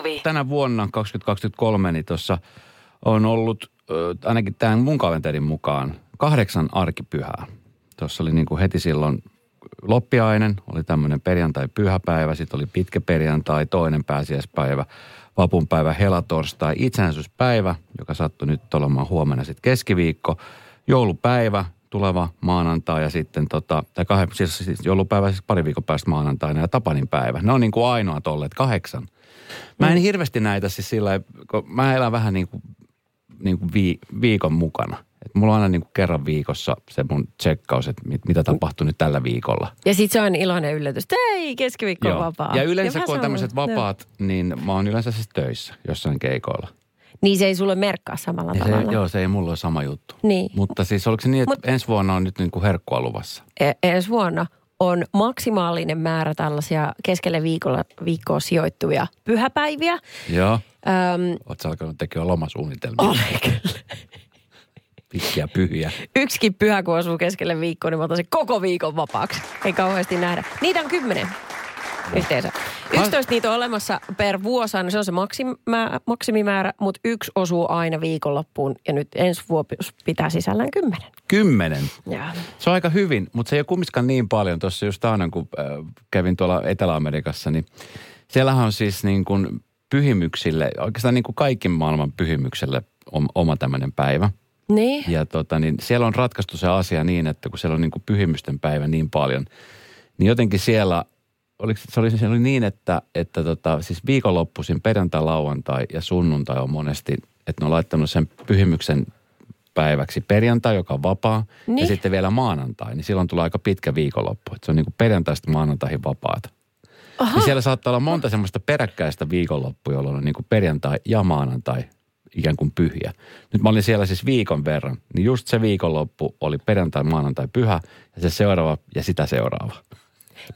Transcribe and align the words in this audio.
Suvi. 0.00 0.20
tänä 0.22 0.48
vuonna 0.48 0.88
2023 0.92 1.92
niin 1.92 2.04
tuossa 2.04 2.38
on 3.04 3.26
ollut 3.26 3.70
ö, 3.90 4.14
ainakin 4.24 4.54
tämän 4.54 4.78
mun 4.78 4.98
kalenterin 4.98 5.42
mukaan 5.42 5.94
kahdeksan 6.18 6.68
arkipyhää. 6.72 7.46
Tuossa 7.96 8.22
oli 8.22 8.32
niin 8.32 8.46
kuin 8.46 8.60
heti 8.60 8.80
silloin 8.80 9.22
loppiainen, 9.82 10.56
oli 10.72 10.84
tämmöinen 10.84 11.20
perjantai-pyhäpäivä, 11.20 12.34
sitten 12.34 12.56
oli 12.56 12.66
pitkä 12.66 13.00
perjantai, 13.00 13.66
toinen 13.66 14.04
pääsiäispäivä, 14.04 14.84
vapunpäivä, 15.36 15.92
helatorstai, 15.92 16.74
itsenäisyyspäivä, 16.78 17.74
joka 17.98 18.14
sattui 18.14 18.48
nyt 18.48 18.74
olemaan 18.74 19.08
huomenna 19.08 19.44
sitten 19.44 19.62
keskiviikko, 19.62 20.36
joulupäivä, 20.86 21.64
tuleva 21.90 22.28
maanantai 22.40 23.02
ja 23.02 23.10
sitten 23.10 23.48
tota, 23.48 23.84
tai 23.94 24.04
kahden, 24.04 24.28
siis, 24.32 24.58
siis 24.58 24.80
joulupäivä 24.84 25.30
siis 25.30 25.42
pari 25.42 25.64
viikon 25.64 25.84
päästä 25.84 26.10
maanantaina 26.10 26.60
ja 26.60 26.68
Tapanin 26.68 27.08
päivä. 27.08 27.40
Ne 27.42 27.52
on 27.52 27.60
niin 27.60 27.70
kuin 27.70 27.86
ainoat 27.86 28.26
olleet 28.26 28.54
kahdeksan. 28.54 29.08
Mä 29.78 29.90
en 29.90 29.96
hirveästi 29.98 30.40
näitä 30.40 30.68
siis 30.68 30.88
sillä 30.90 31.20
kun 31.50 31.64
mä 31.66 31.94
elän 31.94 32.12
vähän 32.12 32.34
niin 32.34 32.48
kuin, 32.48 32.62
niin 33.42 33.58
kuin 33.58 33.72
vii, 33.74 33.98
viikon 34.20 34.52
mukana. 34.52 34.96
Et 35.26 35.34
mulla 35.34 35.52
on 35.54 35.62
aina 35.62 35.68
niin 35.68 35.80
kuin 35.82 35.90
kerran 35.94 36.24
viikossa 36.24 36.76
se 36.90 37.04
mun 37.10 37.28
tsekkaus, 37.38 37.88
että 37.88 38.08
mit, 38.08 38.24
mitä 38.28 38.44
tapahtui 38.44 38.86
nyt 38.86 38.98
tällä 38.98 39.22
viikolla. 39.22 39.72
Ja 39.86 39.94
sit 39.94 40.12
se 40.12 40.20
on 40.20 40.34
iloinen 40.34 40.74
yllätys. 40.74 41.04
Ei, 41.34 41.56
keskiviikko 41.56 42.08
on 42.08 42.18
vapaa. 42.18 42.56
Ja 42.56 42.62
yleensä 42.62 42.94
vähän 42.94 43.06
kun 43.06 43.14
on 43.14 43.20
tämmöiset 43.20 43.54
vapaat, 43.54 44.08
niin 44.18 44.54
mä 44.64 44.72
oon 44.72 44.88
yleensä 44.88 45.10
siis 45.10 45.28
töissä 45.34 45.74
jossain 45.88 46.18
keikoilla. 46.18 46.68
Niin 47.22 47.38
se 47.38 47.46
ei 47.46 47.54
sulle 47.54 47.74
merkkaa 47.74 48.16
samalla 48.16 48.52
Ja 48.54 48.64
se, 48.64 48.70
tavalla. 48.70 48.92
joo, 48.92 49.08
se 49.08 49.20
ei 49.20 49.28
mulla 49.28 49.48
ole 49.50 49.56
sama 49.56 49.82
juttu. 49.82 50.14
Niin. 50.22 50.50
Mutta 50.56 50.84
siis 50.84 51.06
oliko 51.06 51.20
se 51.20 51.28
niin, 51.28 51.42
että 51.42 51.54
Mut- 51.54 51.70
ensi 51.72 51.88
vuonna 51.88 52.14
on 52.14 52.24
nyt 52.24 52.38
niin 52.38 52.50
kuin 52.50 52.62
herkkua 52.62 53.00
luvassa? 53.00 53.42
E- 53.60 53.72
ensi 53.82 54.08
vuonna 54.08 54.46
on 54.80 55.04
maksimaalinen 55.12 55.98
määrä 55.98 56.34
tällaisia 56.34 56.92
keskelle 57.04 57.42
viikolla, 57.42 57.84
viikkoa 58.04 58.40
sijoittuvia 58.40 59.06
pyhäpäiviä. 59.24 59.98
Joo. 60.28 60.52
Öm, 60.54 61.36
Oletko 61.46 61.68
alkanut 61.68 61.98
tekemään 61.98 62.28
lomasuunnitelmia? 62.28 62.96
olen 63.10 63.40
kyllä. 63.42 63.80
Pitkiä 65.08 65.48
pyhiä. 65.48 65.90
Yksikin 66.16 66.54
pyhä, 66.54 66.82
kun 66.82 66.98
osuu 66.98 67.18
keskelle 67.18 67.60
viikkoa, 67.60 67.90
niin 67.90 67.98
mä 67.98 68.04
otan 68.04 68.16
sen 68.16 68.26
koko 68.30 68.62
viikon 68.62 68.96
vapaaksi. 68.96 69.40
Ei 69.64 69.72
kauheasti 69.72 70.16
nähdä. 70.16 70.44
Niitä 70.60 70.80
on 70.80 70.88
kymmenen 70.88 71.28
yhteensä. 72.16 72.52
11 72.92 73.30
niitä 73.30 73.50
on 73.50 73.56
olemassa 73.56 74.00
per 74.16 74.42
vuosi, 74.42 74.76
aina 74.76 74.90
se 74.90 74.98
on 74.98 75.04
se 75.04 75.12
maksimä, 75.12 75.54
maksimimäärä, 76.06 76.72
mutta 76.80 77.00
yksi 77.04 77.30
osuu 77.34 77.66
aina 77.68 78.00
viikonloppuun 78.00 78.74
ja 78.88 78.94
nyt 78.94 79.08
ensi 79.14 79.42
vuosi 79.48 79.68
pitää 80.04 80.30
sisällään 80.30 80.70
kymmenen. 80.70 81.08
Kymmenen. 81.28 81.84
Se 82.58 82.70
on 82.70 82.74
aika 82.74 82.88
hyvin, 82.88 83.28
mutta 83.32 83.50
se 83.50 83.56
ei 83.56 83.60
ole 83.60 83.64
kumminkaan 83.64 84.06
niin 84.06 84.28
paljon. 84.28 84.58
Tuossa 84.58 84.86
just 84.86 85.04
aina, 85.04 85.28
kun 85.28 85.48
äh, 85.58 85.64
kävin 86.10 86.36
tuolla 86.36 86.62
Etelä-Amerikassa, 86.64 87.50
niin 87.50 87.66
siellähän 88.28 88.64
on 88.64 88.72
siis 88.72 89.04
niin 89.04 89.24
kuin 89.24 89.60
pyhimyksille, 89.90 90.70
oikeastaan 90.78 91.14
niin 91.14 91.22
kuin 91.22 91.34
kaikki 91.34 91.68
maailman 91.68 92.12
pyhimykselle 92.12 92.82
om, 93.12 93.26
oma 93.34 93.56
tämmöinen 93.56 93.92
päivä. 93.92 94.30
Niin? 94.68 95.04
Ja 95.08 95.26
tota, 95.26 95.58
niin 95.58 95.74
siellä 95.80 96.06
on 96.06 96.14
ratkaistu 96.14 96.56
se 96.56 96.68
asia 96.68 97.04
niin, 97.04 97.26
että 97.26 97.48
kun 97.48 97.58
siellä 97.58 97.74
on 97.74 97.80
niin 97.80 97.90
kuin 97.90 98.02
pyhimysten 98.06 98.60
päivä 98.60 98.88
niin 98.88 99.10
paljon, 99.10 99.44
niin 100.18 100.28
jotenkin 100.28 100.60
siellä, 100.60 101.04
oliko, 101.60 101.80
se, 101.88 102.00
oli, 102.00 102.10
se 102.10 102.28
oli 102.28 102.38
niin, 102.38 102.64
että, 102.64 103.02
että 103.14 103.44
tota, 103.44 103.82
siis 103.82 104.06
viikonloppuisin 104.06 104.80
perjantai, 104.80 105.22
lauantai 105.22 105.84
ja 105.92 106.00
sunnuntai 106.00 106.58
on 106.60 106.70
monesti, 106.70 107.14
että 107.46 107.62
ne 107.62 107.64
on 107.64 107.70
laittanut 107.70 108.10
sen 108.10 108.28
pyhimyksen 108.46 109.06
päiväksi 109.74 110.20
perjantai, 110.20 110.74
joka 110.74 110.94
on 110.94 111.02
vapaa, 111.02 111.44
niin. 111.66 111.78
Ja 111.78 111.86
sitten 111.86 112.12
vielä 112.12 112.30
maanantai, 112.30 112.94
niin 112.94 113.04
silloin 113.04 113.28
tulee 113.28 113.42
aika 113.42 113.58
pitkä 113.58 113.94
viikonloppu. 113.94 114.54
Että 114.54 114.66
se 114.66 114.72
on 114.72 114.76
niin 114.76 114.84
kuin 114.84 114.94
perjantaista 114.98 115.50
maanantaihin 115.50 116.02
vapaata. 116.04 116.48
Aha. 117.18 117.34
Niin 117.34 117.44
siellä 117.44 117.62
saattaa 117.62 117.90
olla 117.90 118.00
monta 118.00 118.28
semmoista 118.28 118.60
peräkkäistä 118.60 119.30
viikonloppua, 119.30 119.94
jolloin 119.94 120.16
on 120.16 120.24
niin 120.24 120.34
kuin 120.34 120.46
perjantai 120.48 120.98
ja 121.06 121.22
maanantai 121.22 121.84
ikään 122.36 122.56
kuin 122.56 122.72
pyhiä. 122.74 123.12
Nyt 123.52 123.62
mä 123.62 123.68
olin 123.68 123.82
siellä 123.82 124.06
siis 124.06 124.26
viikon 124.26 124.64
verran, 124.64 124.96
niin 125.14 125.24
just 125.24 125.48
se 125.48 125.60
viikonloppu 125.60 126.36
oli 126.40 126.58
perjantai, 126.58 127.04
maanantai, 127.04 127.48
pyhä 127.52 127.80
ja 128.16 128.22
se 128.22 128.30
seuraava 128.30 128.78
ja 128.94 129.02
sitä 129.02 129.26
seuraava. 129.26 129.74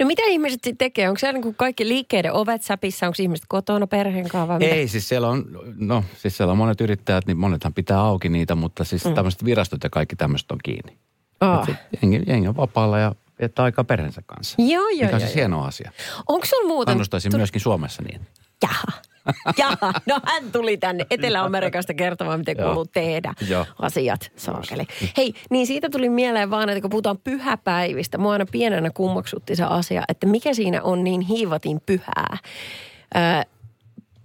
No 0.01 0.07
mitä 0.07 0.23
ihmiset 0.27 0.65
sitten 0.65 0.77
tekee? 0.77 1.09
Onko 1.09 1.19
siellä 1.19 1.41
niin 1.41 1.55
kaikki 1.55 1.89
liikkeiden 1.89 2.33
ovet 2.33 2.63
säpissä? 2.63 3.07
Onko 3.07 3.17
ihmiset 3.21 3.45
kotona 3.49 3.87
perheen 3.87 4.29
kanssa 4.29 4.49
vai 4.49 4.59
mitä? 4.59 4.75
Ei, 4.75 4.89
siis 4.89 5.09
siellä 5.09 5.29
on, 5.29 5.45
no 5.77 6.05
siis 6.19 6.37
siellä 6.37 6.53
on 6.53 6.59
monet 6.59 6.81
yrittäjät, 6.81 7.27
niin 7.27 7.37
monethan 7.37 7.75
pitää 7.75 8.01
auki 8.01 8.29
niitä, 8.29 8.55
mutta 8.55 8.85
siis 8.85 9.05
mm. 9.05 9.15
tämmöiset 9.15 9.45
virastot 9.45 9.85
ja 9.85 9.91
kaikki 9.91 10.17
tämmöiset 10.17 10.51
on 10.51 10.59
kiinni. 10.63 10.99
Oh. 11.41 11.69
Jengi, 12.03 12.23
jengi 12.27 12.49
on 12.49 12.57
vapaalla 12.57 12.99
ja 12.99 13.15
viettää 13.41 13.65
aikaa 13.65 13.85
perheensä 13.85 14.23
kanssa. 14.27 14.57
Joo, 14.59 14.69
joo, 14.69 14.89
Mikä 14.91 15.05
on 15.07 15.11
joo. 15.11 15.21
siis 15.21 15.35
hieno 15.35 15.65
asia. 15.65 15.91
Onko 16.29 16.47
sulla 16.47 16.69
muuten... 16.69 16.93
Kannustaisin 16.93 17.37
myöskin 17.37 17.61
Suomessa 17.61 18.03
niin. 18.03 18.21
Jaha. 18.63 18.85
Jaha. 19.59 19.93
No 20.07 20.21
hän 20.27 20.53
tuli 20.53 20.77
tänne 20.77 21.07
Etelä-Amerikasta 21.11 21.95
kertomaan, 21.95 22.39
miten 22.39 22.57
kuuluu 22.57 22.87
tehdä 22.87 23.35
Joo. 23.49 23.67
asiat. 23.79 24.33
Saakeli. 24.37 24.83
Hei, 25.17 25.35
niin 25.51 25.67
siitä 25.67 25.91
tuli 25.91 26.09
mieleen 26.09 26.51
vaan, 26.51 26.69
että 26.69 26.81
kun 26.81 26.91
puhutaan 26.91 27.19
pyhäpäivistä, 27.25 28.19
mua 28.19 28.33
aina 28.33 28.47
pienenä 28.53 28.91
kummaksutti 28.95 29.57
se 29.57 29.65
asia, 29.65 30.03
että 30.09 30.27
mikä 30.27 30.55
siinä 30.55 30.83
on 30.83 31.05
niin 31.05 31.21
hiivatin 31.21 31.81
pyhää. 31.87 32.37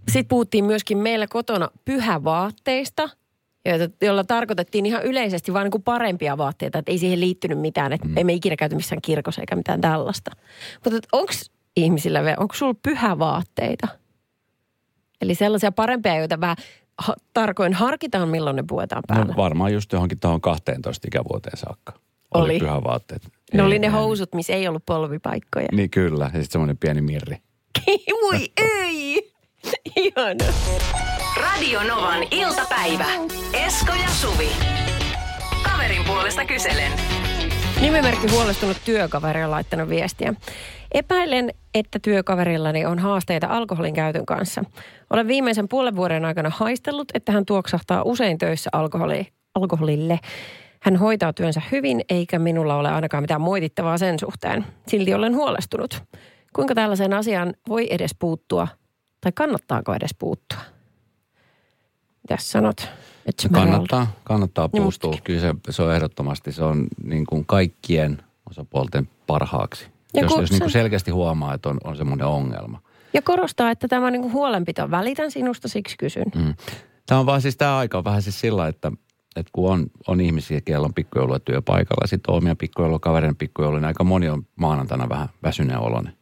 Sitten 0.08 0.30
puhuttiin 0.30 0.66
myöskin 0.66 0.98
meillä 0.98 1.28
kotona 1.28 1.70
pyhävaatteista, 1.86 3.10
joita- 3.66 4.06
jolla 4.06 4.24
tarkoitettiin 4.24 4.86
ihan 4.86 5.04
yleisesti 5.04 5.54
vain 5.54 5.64
niin 5.64 5.72
kuin 5.72 5.84
parempia 5.84 6.38
vaatteita, 6.38 6.80
että 6.80 6.92
ei 6.92 6.98
siihen 6.98 7.20
liittynyt 7.20 7.60
mitään, 7.60 7.94
että 7.94 8.08
mm. 8.08 8.18
emme 8.18 8.34
ikinä 8.34 8.56
käyty 8.56 8.76
missään 8.76 9.02
kirkossa 9.02 9.42
eikä 9.42 9.56
mitään 9.56 9.82
tällaista. 9.82 10.32
Mutta 10.86 11.00
onko 11.12 11.34
ihmisillä 11.76 12.24
vielä, 12.24 12.38
onko 12.40 12.56
sulla 12.56 12.76
pyhävaatteita? 12.84 13.88
Eli 15.22 15.36
sellaisia 15.36 15.72
parempia, 15.72 16.16
joita 16.18 16.42
vähän 16.42 16.56
ha- 16.98 17.16
tarkoin 17.34 17.74
harkitaan, 17.74 18.30
milloin 18.30 18.56
ne 18.56 18.64
puetaan 18.68 19.04
päällä. 19.08 19.26
No 19.26 19.38
varmaan 19.38 19.74
just 19.74 19.94
johonkin 19.94 20.20
tuohon 20.20 20.42
12 20.42 21.08
ikävuoteen 21.08 21.58
saakka. 21.58 21.94
Oli, 22.34 22.44
Oli. 22.44 22.50
oli 22.54 22.60
pyhävaatteet. 22.60 23.24
ne 23.54 23.60
Ei- 23.62 23.66
oli 23.66 23.80
ne 23.80 23.88
ei- 23.88 23.94
housut, 23.94 24.34
missä 24.36 24.54
ei 24.54 24.68
ollut 24.68 24.86
polvipaikkoja. 24.86 25.68
Niin 25.72 25.90
kyllä, 25.90 26.24
ja 26.24 26.30
sitten 26.30 26.52
semmoinen 26.52 26.78
pieni 26.78 27.02
mirri. 27.02 27.38
Voi 28.22 28.48
ei! 28.58 29.32
Ihana. 29.96 30.46
Radio 31.42 31.84
Novan 31.84 32.24
iltapäivä. 32.32 33.06
Esko 33.54 33.92
ja 33.94 34.10
Suvi. 34.10 34.50
Kaverin 35.64 36.04
puolesta 36.06 36.46
kyselen. 36.46 36.92
Nimimerkki 37.82 38.28
huolestunut 38.32 38.78
työkaveri 38.86 39.44
on 39.44 39.52
laittanut 39.52 39.90
viestiä. 39.90 40.34
Epäilen, 40.92 41.50
että 41.74 42.00
työkaverillani 42.00 42.86
on 42.86 43.00
haasteita 43.00 43.48
alkoholin 43.48 43.94
käytön 43.94 44.26
kanssa. 44.26 44.64
Olen 45.10 45.28
viimeisen 45.28 45.68
puolen 45.68 45.96
vuoden 45.96 46.26
aikana 46.26 46.52
haistellut, 46.56 47.08
että 47.14 47.32
hän 47.32 47.46
tuoksahtaa 47.46 48.04
usein 48.04 48.38
töissä 48.38 48.70
alkoholi, 48.74 49.28
alkoholille. 49.56 50.20
Hän 50.82 50.96
hoitaa 50.96 51.34
työnsä 51.34 51.62
hyvin, 51.72 52.02
eikä 52.10 52.40
minulla 52.40 52.76
ole 52.76 52.90
ainakaan 52.90 53.24
mitään 53.24 53.42
moitittavaa 53.42 53.98
sen 53.98 54.20
suhteen. 54.20 54.66
Silti 54.88 55.14
olen 55.14 55.36
huolestunut. 55.36 56.04
Kuinka 56.54 56.76
tällaiseen 56.76 57.14
asiaan 57.14 57.54
voi 57.68 57.88
edes 57.90 58.12
puuttua, 58.20 58.68
tai 59.22 59.32
kannattaako 59.36 59.94
edes 59.94 60.16
puuttua? 60.20 60.60
Mitäs 62.24 62.52
sanot? 62.52 62.90
Esmeralda? 63.46 63.72
Kannattaa, 63.72 64.08
kannattaa 64.24 64.70
Niin, 64.74 64.84
puuttua. 64.84 65.14
Kyllä 65.24 65.42
se, 65.42 65.56
se 65.70 65.84
on 65.84 65.94
ehdottomasti, 65.96 66.52
se 66.52 66.64
on 66.64 66.88
niin 67.04 67.26
kuin 67.26 67.46
kaikkien 67.46 68.24
osapuolten 68.50 69.10
parhaaksi. 69.28 69.88
Ja 70.14 70.22
jos 70.22 70.36
jos 70.38 70.52
niin 70.52 70.62
kuin 70.62 70.72
se- 70.72 70.80
selkeästi 70.80 71.12
huomaa, 71.12 71.54
että 71.54 71.70
on, 71.70 71.78
on 71.84 71.98
semmoinen 71.98 72.28
ongelma. 72.28 72.82
Ja 73.14 73.22
korostaa, 73.22 73.72
että 73.72 73.88
tämä 73.88 74.12
niin 74.12 74.22
kuin 74.22 74.34
huolenpito 74.34 74.92
välitän 74.92 75.32
sinusta, 75.32 75.68
siksi 75.68 75.98
kysyn. 75.98 76.26
Mm. 76.36 76.56
Tämä 77.06 77.20
on 77.20 77.26
vaan 77.26 77.42
siis 77.42 77.58
tämä 77.58 77.78
aika 77.78 77.98
on 77.98 78.04
vähän 78.04 78.22
siis 78.22 78.40
sillä, 78.40 78.68
että, 78.68 78.92
että 79.36 79.50
kun 79.54 79.72
on, 79.72 79.88
on 80.08 80.22
ihmisiä, 80.22 80.62
joilla 80.70 80.86
on 80.88 80.94
pikkujoulua 80.94 81.40
työpaikalla, 81.40 82.04
ja 82.04 82.08
sitten 82.08 82.32
on 82.32 82.38
omia 82.38 82.56
pikkujoulua, 82.56 83.00
kaverin 83.00 83.36
pikkujoulua, 83.36 83.80
niin 83.80 83.88
aika 83.88 84.04
moni 84.04 84.30
on 84.30 84.46
maanantaina 84.56 85.10
vähän 85.10 85.30
väsyneen 85.44 85.80
oloinen. 85.80 86.14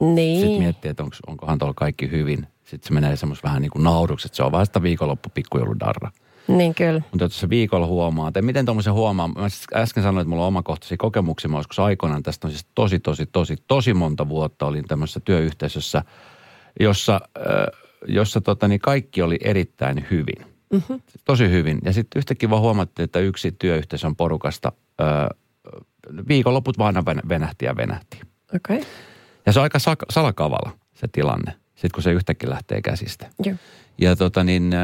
Niin. 0.00 0.40
Sitten 0.40 0.62
miettii, 0.62 0.90
että 0.90 1.02
onko, 1.02 1.16
onkohan 1.26 1.58
tuolla 1.58 1.74
kaikki 1.76 2.10
hyvin. 2.10 2.46
Sitten 2.72 2.88
se 2.88 2.94
menee 2.94 3.16
semmoista 3.16 3.48
vähän 3.48 3.62
niin 3.62 3.70
kuin 3.70 3.84
nauduksi, 3.84 4.28
että 4.28 4.36
se 4.36 4.42
on 4.42 4.52
vaan 4.52 4.66
sitä 4.66 4.82
viikonloppu 4.82 5.28
pikkujouludarra. 5.34 6.10
Niin 6.48 6.74
kyllä. 6.74 7.02
Mutta 7.10 7.24
jos 7.24 7.40
se 7.40 7.48
viikolla 7.48 7.86
huomaa, 7.86 8.28
että 8.28 8.42
miten 8.42 8.64
tuommoisen 8.64 8.92
huomaa, 8.92 9.28
mä 9.28 9.48
siis 9.48 9.66
äsken 9.74 10.02
sanoin, 10.02 10.22
että 10.22 10.28
mulla 10.28 10.42
on 10.42 10.48
omakohtaisia 10.48 10.96
kokemuksia, 10.96 11.50
mä 11.50 11.58
joskus 11.58 11.78
aikoinaan, 11.78 12.22
tästä 12.22 12.46
on 12.46 12.52
siis 12.52 12.66
tosi, 12.74 13.00
tosi, 13.00 13.26
tosi, 13.26 13.56
tosi 13.66 13.94
monta 13.94 14.28
vuotta 14.28 14.66
olin 14.66 14.84
tämmöisessä 14.84 15.20
työyhteisössä, 15.20 16.04
jossa, 16.80 17.20
äh, 17.38 17.80
jossa 18.08 18.40
tota, 18.40 18.68
niin 18.68 18.80
kaikki 18.80 19.22
oli 19.22 19.38
erittäin 19.40 20.06
hyvin. 20.10 20.46
Mm-hmm. 20.72 21.00
Tosi 21.24 21.50
hyvin. 21.50 21.78
Ja 21.84 21.92
sitten 21.92 22.18
yhtäkkiä 22.18 22.50
vaan 22.50 22.62
huomattiin, 22.62 23.04
että 23.04 23.18
yksi 23.18 23.52
työyhteisön 23.52 24.16
porukasta 24.16 24.72
äh, 25.00 25.06
viikonloput 26.28 26.78
vaan 26.78 26.94
venähti 27.28 27.64
ja 27.64 27.76
venähti. 27.76 28.20
Okei. 28.54 28.76
Okay. 28.76 28.90
Ja 29.46 29.52
se 29.52 29.60
on 29.60 29.62
aika 29.62 29.78
salakavala 30.10 30.70
se 30.94 31.08
tilanne, 31.12 31.61
sitten 31.82 31.94
kun 31.94 32.02
se 32.02 32.12
yhtäkkiä 32.12 32.50
lähtee 32.50 32.82
käsistä. 32.82 33.30
Joo. 33.44 33.56
Ja 33.98 34.16
tota 34.16 34.44
niin, 34.44 34.74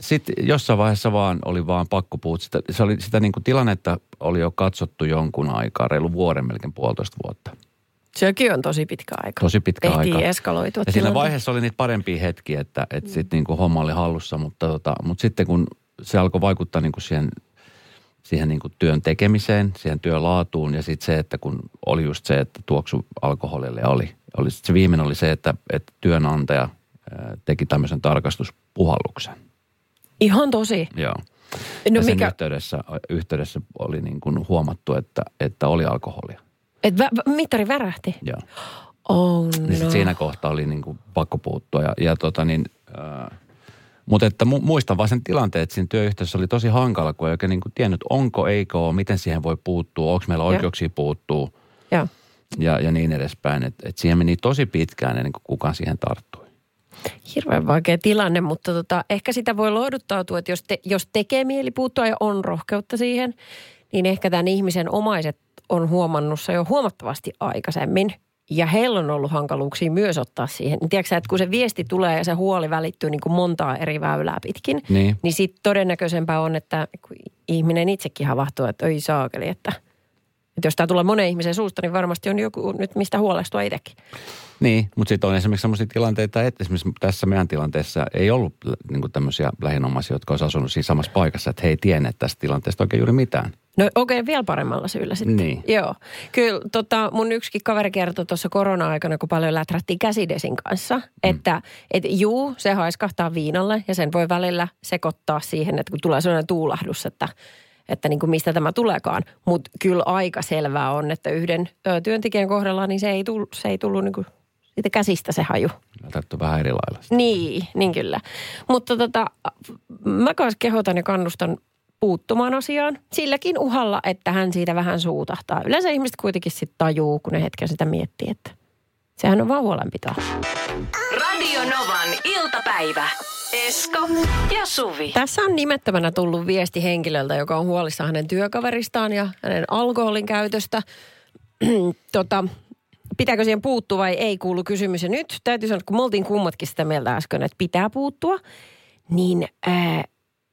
sitten 0.00 0.34
jossain 0.46 0.78
vaiheessa 0.78 1.12
vaan 1.12 1.38
oli 1.44 1.66
vaan 1.66 1.86
pakko 1.88 2.18
puhua. 2.18 2.38
Sitä, 2.38 2.60
se 2.70 2.82
oli 2.82 3.00
sitä 3.00 3.20
niin 3.20 3.32
kuin 3.32 3.44
tilannetta 3.44 4.00
oli 4.20 4.40
jo 4.40 4.50
katsottu 4.50 5.04
jonkun 5.04 5.50
aikaa, 5.50 5.88
reilu 5.88 6.12
vuoden, 6.12 6.46
melkein 6.46 6.72
puolitoista 6.72 7.16
vuotta. 7.24 7.56
Sekin 8.16 8.52
on 8.52 8.62
tosi 8.62 8.86
pitkä 8.86 9.14
aika. 9.22 9.40
Tosi 9.40 9.60
pitkä 9.60 9.88
Ehtii 9.88 10.12
aika. 10.12 10.28
eskaloitua 10.28 10.82
Ja 10.86 10.92
siinä 10.92 11.14
vaiheessa 11.14 11.50
oli 11.50 11.60
niitä 11.60 11.76
parempia 11.76 12.20
hetkiä, 12.20 12.60
että, 12.60 12.86
että 12.90 13.10
sitten 13.10 13.36
niin 13.36 13.44
kuin 13.44 13.58
homma 13.58 13.80
oli 13.80 13.92
hallussa, 13.92 14.38
mutta, 14.38 14.66
tota, 14.66 14.94
mutta 15.02 15.22
sitten 15.22 15.46
kun 15.46 15.66
se 16.02 16.18
alkoi 16.18 16.40
vaikuttaa 16.40 16.82
niin 16.82 16.92
kuin 16.92 17.02
siihen, 17.02 17.28
siihen 18.22 18.48
niin 18.48 18.60
kuin 18.60 18.72
työn 18.78 19.02
tekemiseen, 19.02 19.72
siihen 19.76 20.00
työn 20.00 20.22
laatuun 20.22 20.74
ja 20.74 20.82
sitten 20.82 21.06
se, 21.06 21.18
että 21.18 21.38
kun 21.38 21.60
oli 21.86 22.02
just 22.02 22.26
se, 22.26 22.34
että 22.34 22.60
tuoksu 22.66 23.06
alkoholille 23.22 23.84
oli. 23.84 24.14
Oli 24.36 24.50
se 24.50 24.74
viimeinen 24.74 25.06
oli 25.06 25.14
se, 25.14 25.30
että, 25.30 25.54
että 25.72 25.92
työnantaja 26.00 26.68
ää, 27.10 27.36
teki 27.44 27.66
tämmöisen 27.66 28.00
tarkastuspuhalluksen. 28.00 29.34
Ihan 30.20 30.50
tosi. 30.50 30.88
Joo. 30.96 31.14
No 31.90 31.96
ja 31.96 32.02
sen 32.02 32.14
mikä, 32.14 32.26
yhteydessä, 32.26 32.84
yhteydessä 33.08 33.60
oli 33.78 34.00
niin 34.00 34.20
kuin 34.20 34.48
huomattu, 34.48 34.94
että, 34.94 35.22
että 35.40 35.68
oli 35.68 35.84
alkoholia. 35.84 36.40
et 36.82 36.98
vä, 36.98 37.08
mittari 37.26 37.68
värähti. 37.68 38.16
Joo. 38.22 38.38
Oh 39.08 39.48
Niin 39.58 39.74
sit 39.74 39.84
no. 39.84 39.90
siinä 39.90 40.14
kohtaa 40.14 40.50
oli 40.50 40.66
niin 40.66 40.82
kuin 40.82 40.98
pakko 41.14 41.38
puuttua. 41.38 41.82
Ja, 41.82 41.94
ja 42.00 42.16
tota 42.16 42.44
niin, 42.44 42.64
ää, 42.96 43.36
mutta 44.06 44.26
että 44.26 44.44
mu, 44.44 44.60
muistan 44.60 44.96
vaan 44.96 45.08
sen 45.08 45.24
tilanteen, 45.24 45.62
että 45.62 45.74
siinä 45.74 45.86
työyhteisössä 45.90 46.38
oli 46.38 46.48
tosi 46.48 46.68
hankala, 46.68 47.12
kun 47.12 47.28
ei 47.28 47.32
oikein 47.32 47.50
niin 47.50 47.60
kuin 47.60 47.72
tiennyt, 47.74 48.00
onko, 48.10 48.46
eikö 48.46 48.78
ole, 48.78 48.92
miten 48.92 49.18
siihen 49.18 49.42
voi 49.42 49.56
puuttua, 49.64 50.12
onko 50.12 50.24
meillä 50.28 50.44
oikeuksia 50.44 50.90
puuttuu 50.90 51.54
Joo. 51.90 52.06
Ja, 52.58 52.80
ja 52.80 52.92
niin 52.92 53.12
edespäin. 53.12 53.62
Että 53.62 53.88
et 53.88 53.98
siihen 53.98 54.18
meni 54.18 54.36
tosi 54.36 54.66
pitkään 54.66 55.16
ennen 55.16 55.32
kuin 55.32 55.42
kukaan 55.44 55.74
siihen 55.74 55.98
tarttui. 55.98 56.46
Hirveän 57.34 57.66
vaikea 57.66 57.98
tilanne, 57.98 58.40
mutta 58.40 58.72
tota, 58.72 59.04
ehkä 59.10 59.32
sitä 59.32 59.56
voi 59.56 59.70
lohduttautua, 59.70 60.38
että 60.38 60.52
jos, 60.52 60.62
te, 60.62 60.78
jos 60.84 61.08
tekee 61.12 61.44
mieli 61.44 61.70
puuttua 61.70 62.06
ja 62.06 62.16
on 62.20 62.44
rohkeutta 62.44 62.96
siihen, 62.96 63.34
niin 63.92 64.06
ehkä 64.06 64.30
tämän 64.30 64.48
ihmisen 64.48 64.90
omaiset 64.90 65.38
on 65.68 65.88
huomannut 65.88 66.40
se 66.40 66.52
jo 66.52 66.66
huomattavasti 66.68 67.32
aikaisemmin. 67.40 68.12
Ja 68.50 68.66
heillä 68.66 69.00
on 69.00 69.10
ollut 69.10 69.30
hankaluuksia 69.30 69.90
myös 69.90 70.18
ottaa 70.18 70.46
siihen. 70.46 70.78
Niin 70.80 70.88
tiedätkö 70.88 71.16
että 71.16 71.28
kun 71.28 71.38
se 71.38 71.50
viesti 71.50 71.84
tulee 71.84 72.18
ja 72.18 72.24
se 72.24 72.32
huoli 72.32 72.70
välittyy 72.70 73.10
niin 73.10 73.20
kuin 73.20 73.32
montaa 73.32 73.76
eri 73.76 74.00
väylää 74.00 74.38
pitkin, 74.42 74.82
Niin. 74.88 75.16
niin 75.22 75.32
sitten 75.32 75.60
todennäköisempää 75.62 76.40
on, 76.40 76.56
että 76.56 76.88
ihminen 77.48 77.88
itsekin 77.88 78.26
havahtuu, 78.26 78.66
että 78.66 78.86
ei 78.86 79.00
saakeli, 79.00 79.48
että, 79.48 79.72
että 80.56 80.66
jos 80.66 80.76
tämä 80.76 80.86
tulee 80.86 81.04
monen 81.04 81.28
ihmisen 81.28 81.54
suusta, 81.54 81.82
niin 81.82 81.92
varmasti 81.92 82.30
on 82.30 82.38
joku 82.38 82.72
nyt 82.72 82.94
mistä 82.94 83.18
huolestua 83.18 83.62
itsekin. 83.62 83.96
Niin, 84.60 84.90
mutta 84.96 85.08
sitten 85.08 85.30
on 85.30 85.36
esimerkiksi 85.36 85.62
sellaisia 85.62 85.86
tilanteita, 85.86 86.42
että 86.42 86.64
esimerkiksi 86.64 86.88
tässä 87.00 87.26
meidän 87.26 87.48
tilanteessa 87.48 88.06
ei 88.14 88.30
ollut 88.30 88.54
niin 88.90 89.12
tämmöisiä 89.12 89.50
lähinomaisia, 89.62 90.14
jotka 90.14 90.32
olisi 90.32 90.44
asunut 90.44 90.72
siinä 90.72 90.82
samassa 90.82 91.12
paikassa, 91.12 91.50
että 91.50 91.62
he 91.62 91.68
ei 91.68 91.76
tienneet 91.76 92.18
tästä 92.18 92.40
tilanteesta 92.40 92.84
oikein 92.84 92.98
juuri 92.98 93.12
mitään. 93.12 93.52
No 93.76 93.88
okei, 93.94 94.26
vielä 94.26 94.44
paremmalla 94.44 94.88
syyllä 94.88 95.14
sitten. 95.14 95.36
Niin. 95.36 95.64
Joo. 95.68 95.94
Kyllä 96.32 96.60
tota, 96.72 97.10
mun 97.12 97.32
yksikin 97.32 97.60
kaveri 97.64 97.90
kertoi 97.90 98.26
tuossa 98.26 98.48
korona-aikana, 98.48 99.18
kun 99.18 99.28
paljon 99.28 99.54
läträttiin 99.54 99.98
käsidesin 99.98 100.56
kanssa, 100.56 100.96
mm. 100.96 101.02
että 101.22 101.62
et, 101.90 102.04
juu, 102.08 102.54
se 102.56 102.72
haiskahtaa 102.72 103.34
viinalle 103.34 103.84
ja 103.88 103.94
sen 103.94 104.12
voi 104.12 104.28
välillä 104.28 104.68
sekoittaa 104.82 105.40
siihen, 105.40 105.78
että 105.78 105.90
kun 105.90 105.98
tulee 106.02 106.20
sellainen 106.20 106.46
tuulahdus, 106.46 107.06
että 107.06 107.28
että 107.90 108.08
niin 108.08 108.18
kuin 108.18 108.30
mistä 108.30 108.52
tämä 108.52 108.72
tuleekaan. 108.72 109.22
Mutta 109.44 109.70
kyllä 109.80 110.02
aika 110.06 110.42
selvää 110.42 110.92
on, 110.92 111.10
että 111.10 111.30
yhden 111.30 111.68
ö, 111.86 112.00
työntekijän 112.00 112.48
kohdalla 112.48 112.86
niin 112.86 113.00
se 113.00 113.10
ei 113.10 113.24
tullut, 113.24 113.48
se 113.54 113.68
ei 113.68 113.78
tullut 113.78 114.04
niin 114.04 114.12
kuin 114.12 114.26
siitä 114.74 114.90
käsistä 114.90 115.32
se 115.32 115.42
haju. 115.42 115.68
Tarttu 116.12 116.38
vähän 116.38 116.60
eri 116.60 116.72
lailla. 116.72 116.98
Niin, 117.10 117.62
niin 117.74 117.92
kyllä. 117.92 118.20
Mutta 118.68 118.96
tota, 118.96 119.26
mä 120.04 120.34
kanssa 120.34 120.56
kehotan 120.58 120.96
ja 120.96 121.02
kannustan 121.02 121.56
puuttumaan 122.00 122.54
asiaan 122.54 122.98
silläkin 123.12 123.58
uhalla, 123.58 124.00
että 124.04 124.32
hän 124.32 124.52
siitä 124.52 124.74
vähän 124.74 125.00
suutahtaa. 125.00 125.62
Yleensä 125.64 125.90
ihmiset 125.90 126.16
kuitenkin 126.16 126.52
sitten 126.52 126.74
tajuu, 126.78 127.18
kun 127.18 127.32
ne 127.32 127.42
hetken 127.42 127.68
sitä 127.68 127.84
miettii, 127.84 128.30
että 128.30 128.50
sehän 129.16 129.40
on 129.40 129.48
vaan 129.48 129.62
huolenpitoa. 129.62 130.14
Radio 131.20 131.60
Novan 131.60 132.08
iltapäivä. 132.24 133.08
Esko 133.52 134.08
ja 134.54 134.66
Suvi. 134.66 135.12
Tässä 135.12 135.42
on 135.42 135.56
nimettömänä 135.56 136.12
tullut 136.12 136.46
viesti 136.46 136.82
henkilöltä, 136.82 137.34
joka 137.34 137.58
on 137.58 137.66
huolissaan 137.66 138.08
hänen 138.08 138.28
työkaveristaan 138.28 139.12
ja 139.12 139.28
hänen 139.42 139.64
alkoholin 139.70 140.26
käytöstä. 140.26 140.82
tota, 142.12 142.44
pitääkö 143.16 143.44
siihen 143.44 143.62
puuttua 143.62 143.98
vai 143.98 144.14
ei 144.14 144.38
kuulu 144.38 144.64
kysymys. 144.64 145.02
Ja 145.02 145.08
nyt 145.08 145.38
täytyy 145.44 145.68
sanoa, 145.68 145.76
että 145.76 145.86
kun 145.86 145.96
me 145.96 146.02
oltiin 146.02 146.24
kummatkin 146.24 146.68
sitä 146.68 146.84
mieltä 146.84 147.16
äsken, 147.16 147.42
että 147.42 147.54
pitää 147.58 147.90
puuttua, 147.90 148.38
niin 149.10 149.48
ää, 149.66 150.04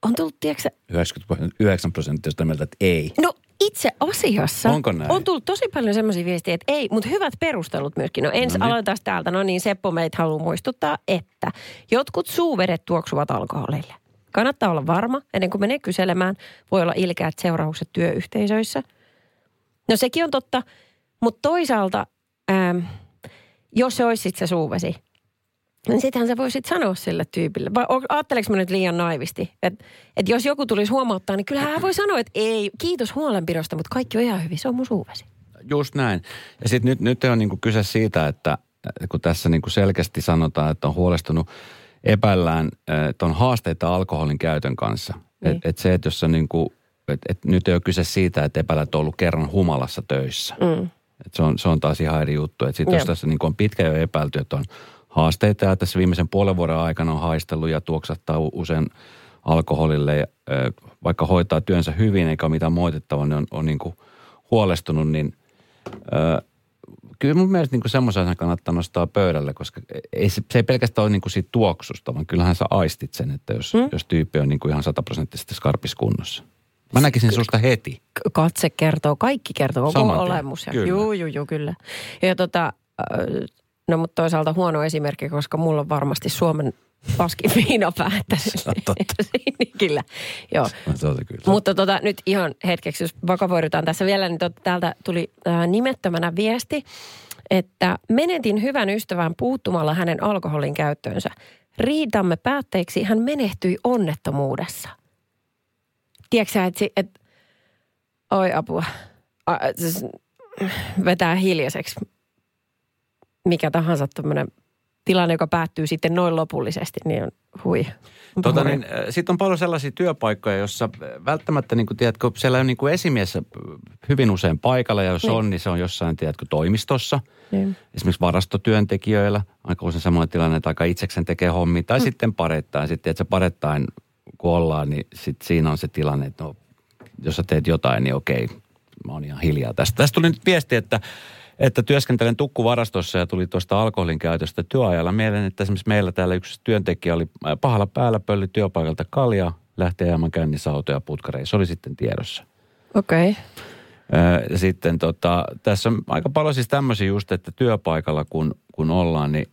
on 0.05 0.15
tullut, 0.15 0.35
tiedätkö, 0.39 0.69
99 0.89 1.93
prosenttia 1.93 2.31
sitä 2.31 2.45
mieltä, 2.45 2.63
että 2.63 2.77
ei. 2.81 3.11
No 3.21 3.33
itse 3.59 3.89
asiassa 3.99 4.69
Onko 4.69 4.91
näin? 4.91 5.11
on 5.11 5.23
tullut 5.23 5.45
tosi 5.45 5.65
paljon 5.73 5.93
semmoisia 5.93 6.25
viestiä, 6.25 6.53
että 6.53 6.65
ei, 6.73 6.87
mutta 6.91 7.09
hyvät 7.09 7.33
perustelut 7.39 7.97
myöskin. 7.97 8.23
No 8.23 8.29
ensin 8.33 8.59
No 8.59 8.65
niin. 8.65 8.71
aloitetaan 8.71 8.97
täältä. 9.03 9.31
No 9.31 9.43
niin, 9.43 9.61
Seppo 9.61 9.91
meitä 9.91 10.17
haluaa 10.17 10.43
muistuttaa, 10.43 10.97
että 11.07 11.51
jotkut 11.91 12.27
suuvedet 12.27 12.85
tuoksuvat 12.85 13.31
alkoholille. 13.31 13.93
Kannattaa 14.33 14.71
olla 14.71 14.87
varma, 14.87 15.21
ennen 15.33 15.49
kuin 15.49 15.61
menee 15.61 15.79
kyselemään. 15.79 16.35
Voi 16.71 16.81
olla 16.81 16.93
ilkeät 16.95 17.39
seuraukset 17.39 17.89
työyhteisöissä. 17.93 18.83
No 19.89 19.95
sekin 19.95 20.23
on 20.23 20.31
totta, 20.31 20.63
mutta 21.21 21.49
toisaalta, 21.49 22.07
ähm, 22.51 22.77
jos 23.75 23.97
se 23.97 24.05
olisi 24.05 24.23
sit 24.23 24.35
se 24.35 24.47
suuvesi, 24.47 24.95
niin 25.87 26.01
sittenhän 26.01 26.27
sä 26.27 26.37
voisit 26.37 26.65
sanoa 26.65 26.95
sille 26.95 27.23
tyypille. 27.31 27.69
Vai 27.73 27.85
ajatteleks 28.09 28.49
mä 28.49 28.57
nyt 28.57 28.69
liian 28.69 28.97
naivisti? 28.97 29.51
Että 29.63 29.85
et 30.17 30.29
jos 30.29 30.45
joku 30.45 30.65
tulisi 30.65 30.91
huomauttaa, 30.91 31.35
niin 31.35 31.45
kyllähän 31.45 31.71
hän 31.71 31.81
voi 31.81 31.93
sanoa, 31.93 32.19
että 32.19 32.31
ei, 32.35 32.71
kiitos 32.77 33.15
huolenpidosta, 33.15 33.75
mutta 33.75 33.89
kaikki 33.91 34.17
on 34.17 34.23
ihan 34.23 34.43
hyvin, 34.43 34.57
se 34.57 34.67
on 34.67 34.75
mun 34.75 34.85
suuvesi. 34.85 35.25
Just 35.69 35.95
näin. 35.95 36.21
Ja 36.63 36.69
sitten 36.69 36.89
nyt, 36.89 37.01
nyt 37.01 37.23
on 37.23 37.39
niinku 37.39 37.57
kyse 37.61 37.83
siitä, 37.83 38.27
että 38.27 38.57
kun 39.09 39.21
tässä 39.21 39.49
niinku 39.49 39.69
selkeästi 39.69 40.21
sanotaan, 40.21 40.71
että 40.71 40.87
on 40.87 40.95
huolestunut, 40.95 41.49
epäillään, 42.03 42.69
että 43.09 43.25
on 43.25 43.33
haasteita 43.33 43.95
alkoholin 43.95 44.37
käytön 44.37 44.75
kanssa. 44.75 45.13
Niin. 45.43 45.55
Että 45.55 45.69
et 45.69 45.77
se, 45.77 45.93
että 45.93 46.07
jos 46.07 46.23
on 46.23 46.31
niinku, 46.31 46.73
et, 47.07 47.19
et 47.29 47.45
nyt 47.45 47.67
ei 47.67 47.73
ole 47.73 47.81
kyse 47.81 48.03
siitä, 48.03 48.43
että 48.43 48.59
epäillät 48.59 48.95
on 48.95 49.01
ollut 49.01 49.15
kerran 49.15 49.51
humalassa 49.51 50.03
töissä. 50.07 50.55
Mm. 50.61 50.89
Et 51.25 51.33
se, 51.33 51.43
on, 51.43 51.59
se 51.59 51.69
on 51.69 51.79
taas 51.79 52.01
ihan 52.01 52.21
eri 52.21 52.33
juttu. 52.33 52.65
Että 52.65 52.77
sit 52.77 52.91
jos 52.91 53.05
tässä 53.05 53.27
niinku 53.27 53.45
on 53.45 53.55
pitkä 53.55 53.83
jo 53.83 53.93
epäilty, 53.93 54.39
että 54.39 54.55
on 54.55 54.63
haasteita 55.17 55.65
ja 55.65 55.75
tässä 55.75 55.97
viimeisen 55.97 56.29
puolen 56.29 56.57
vuoden 56.57 56.75
aikana 56.75 57.13
on 57.13 57.19
haistellut 57.19 57.69
ja 57.69 57.81
tuoksattaa 57.81 58.37
usein 58.51 58.85
alkoholille, 59.43 60.27
vaikka 61.03 61.25
hoitaa 61.25 61.61
työnsä 61.61 61.91
hyvin 61.91 62.27
eikä 62.27 62.45
ole 62.45 62.51
mitään 62.51 62.71
moitettavaa, 62.71 63.25
niin 63.25 63.37
on, 63.37 63.47
on 63.51 63.65
niinku 63.65 63.93
huolestunut, 64.51 65.09
niin 65.09 65.33
ö, 66.13 66.41
kyllä 67.19 67.33
mun 67.33 67.51
mielestä 67.51 67.73
niinku 67.73 67.87
semmoisen 67.87 68.23
asian 68.23 68.37
kannattaa 68.37 68.73
nostaa 68.73 69.07
pöydälle, 69.07 69.53
koska 69.53 69.81
ei, 70.13 70.29
se, 70.29 70.41
se 70.51 70.59
ei 70.59 70.63
pelkästään 70.63 71.03
ole 71.03 71.09
niinku 71.09 71.29
siitä 71.29 71.49
tuoksusta, 71.51 72.13
vaan 72.13 72.25
kyllähän 72.25 72.55
sä 72.55 72.65
aistit 72.69 73.13
sen, 73.13 73.31
että 73.31 73.53
jos, 73.53 73.73
hmm? 73.73 73.89
jos 73.91 74.05
tyyppi 74.05 74.39
on 74.39 74.49
niinku 74.49 74.67
ihan 74.67 74.83
sataprosenttisesti 74.83 75.55
skarpiskunnossa. 75.55 76.43
Mä 76.93 77.01
näkisin 77.01 77.31
susta 77.31 77.57
heti. 77.57 78.01
Katse 78.33 78.69
kertoo, 78.69 79.15
kaikki 79.15 79.53
kertoo, 79.53 79.91
koko 79.91 80.13
olemus. 80.13 80.67
Ja, 80.67 80.73
juu, 80.73 81.11
juu, 81.11 81.27
juu, 81.27 81.45
kyllä. 81.45 81.73
Ja 82.21 82.35
tota, 82.35 82.73
no 83.87 83.97
mutta 83.97 84.21
toisaalta 84.21 84.53
huono 84.53 84.83
esimerkki, 84.83 85.29
koska 85.29 85.57
mulla 85.57 85.81
on 85.81 85.89
varmasti 85.89 86.29
Suomen 86.29 86.73
paskin 87.17 87.51
viinapää. 87.55 88.11
että- 88.19 88.35
Se 88.37 88.69
on 88.69 88.75
totta. 88.85 89.23
niin, 89.37 89.71
kyllä, 89.79 90.03
joo. 90.53 90.67
Se 90.95 91.07
kyllä. 91.25 91.41
Mutta 91.47 91.75
tota, 91.75 91.99
nyt 92.03 92.21
ihan 92.25 92.55
hetkeksi, 92.65 93.03
jos 93.03 93.15
vakavoidutaan 93.27 93.85
tässä 93.85 94.05
vielä, 94.05 94.29
niin 94.29 94.37
tota, 94.39 94.61
täältä 94.63 94.95
tuli 95.05 95.31
ää, 95.45 95.67
nimettömänä 95.67 96.35
viesti, 96.35 96.83
että 97.49 97.97
menetin 98.09 98.61
hyvän 98.61 98.89
ystävän 98.89 99.33
puuttumalla 99.37 99.93
hänen 99.93 100.23
alkoholin 100.23 100.73
käyttöönsä. 100.73 101.29
Riitamme 101.77 102.35
päätteeksi 102.35 103.03
hän 103.03 103.21
menehtyi 103.21 103.77
onnettomuudessa. 103.83 104.89
Tiedätkö 106.29 106.63
että, 106.63 106.85
et, 106.95 107.19
oi 108.31 108.53
apua, 108.53 108.83
A, 109.45 109.57
siis, 109.75 110.05
vetää 111.05 111.35
hiljaiseksi 111.35 111.95
mikä 113.47 113.71
tahansa 113.71 114.07
tämmöinen 114.13 114.47
tilanne, 115.05 115.33
joka 115.33 115.47
päättyy 115.47 115.87
sitten 115.87 116.15
noin 116.15 116.35
lopullisesti, 116.35 116.99
niin 117.05 117.23
on 117.23 117.31
hui. 117.63 117.85
Tota, 118.41 118.63
niin, 118.63 118.85
Sitten 119.09 119.33
on 119.33 119.37
paljon 119.37 119.57
sellaisia 119.57 119.91
työpaikkoja, 119.91 120.57
jossa 120.57 120.89
välttämättä, 121.25 121.75
niin 121.75 121.85
kuin, 121.85 121.97
tiedätkö, 121.97 122.31
siellä 122.37 122.59
on 122.59 122.67
niin 122.67 122.77
kuin 122.77 122.93
esimies 122.93 123.35
äh, 123.35 123.43
hyvin 124.09 124.31
usein 124.31 124.59
paikalla, 124.59 125.03
ja 125.03 125.11
jos 125.11 125.23
Niin. 125.23 125.31
on, 125.31 125.49
niin 125.49 125.59
se 125.59 125.69
on 125.69 125.79
jossain, 125.79 126.15
tiedätkö, 126.15 126.45
toimistossa. 126.49 127.19
Niin. 127.51 127.75
Esimerkiksi 127.93 128.21
varastotyöntekijöillä, 128.21 129.41
aika 129.63 129.85
usein 129.85 130.01
semmoinen 130.01 130.29
tilanne, 130.29 130.57
että 130.57 130.69
aika 130.69 130.83
itsekseen 130.83 131.25
tekee 131.25 131.49
hommia, 131.49 131.83
tai 131.83 131.99
mm. 131.99 132.03
sitten 132.03 132.33
parettain. 132.33 132.87
Sitten, 132.87 133.11
että 133.11 133.17
se 133.17 133.25
parettain, 133.29 133.87
kun 134.37 134.51
ollaan, 134.51 134.89
niin 134.89 135.07
sit 135.15 135.37
siinä 135.43 135.71
on 135.71 135.77
se 135.77 135.87
tilanne, 135.87 136.25
että 136.25 136.43
no, 136.43 136.55
jos 137.23 137.35
sä 137.35 137.43
teet 137.47 137.67
jotain, 137.67 138.03
niin 138.03 138.15
okei, 138.15 138.47
mä 139.07 139.13
oon 139.13 139.23
ihan 139.23 139.41
hiljaa 139.41 139.73
tästä. 139.73 139.97
Tästä 139.97 140.15
tuli 140.15 140.29
nyt 140.29 140.45
viesti, 140.45 140.75
että 140.75 140.99
että 141.59 141.83
työskentelen 141.83 142.35
tukkuvarastossa 142.35 143.17
ja 143.17 143.27
tuli 143.27 143.47
tuosta 143.47 143.81
alkoholin 143.81 144.19
käytöstä 144.19 144.63
työajalla 144.69 145.11
mieleen, 145.11 145.45
että 145.45 145.63
esimerkiksi 145.63 145.87
meillä 145.87 146.11
täällä 146.11 146.35
yksi 146.35 146.61
työntekijä 146.63 147.15
oli 147.15 147.27
äh, 147.47 147.57
pahalla 147.61 147.87
päällä, 147.87 148.19
pölli 148.19 148.47
työpaikalta 148.47 149.05
kaljaa, 149.09 149.59
lähti 149.77 150.03
ajamaan 150.03 150.31
kännissä 150.31 150.71
autoja 150.71 151.01
putkareihin. 151.01 151.47
Se 151.47 151.55
oli 151.55 151.65
sitten 151.65 151.95
tiedossa. 151.95 152.43
Okei. 152.95 153.31
Okay. 153.31 153.43
Ö, 154.53 154.57
Sitten 154.57 154.99
tota, 154.99 155.45
tässä 155.63 155.89
on 155.89 156.01
aika 156.07 156.29
paljon 156.29 156.53
siis 156.53 156.67
tämmöisiä 156.67 157.07
just, 157.07 157.31
että 157.31 157.51
työpaikalla 157.55 158.25
kun, 158.29 158.55
kun 158.71 158.91
ollaan, 158.91 159.31
niin 159.31 159.45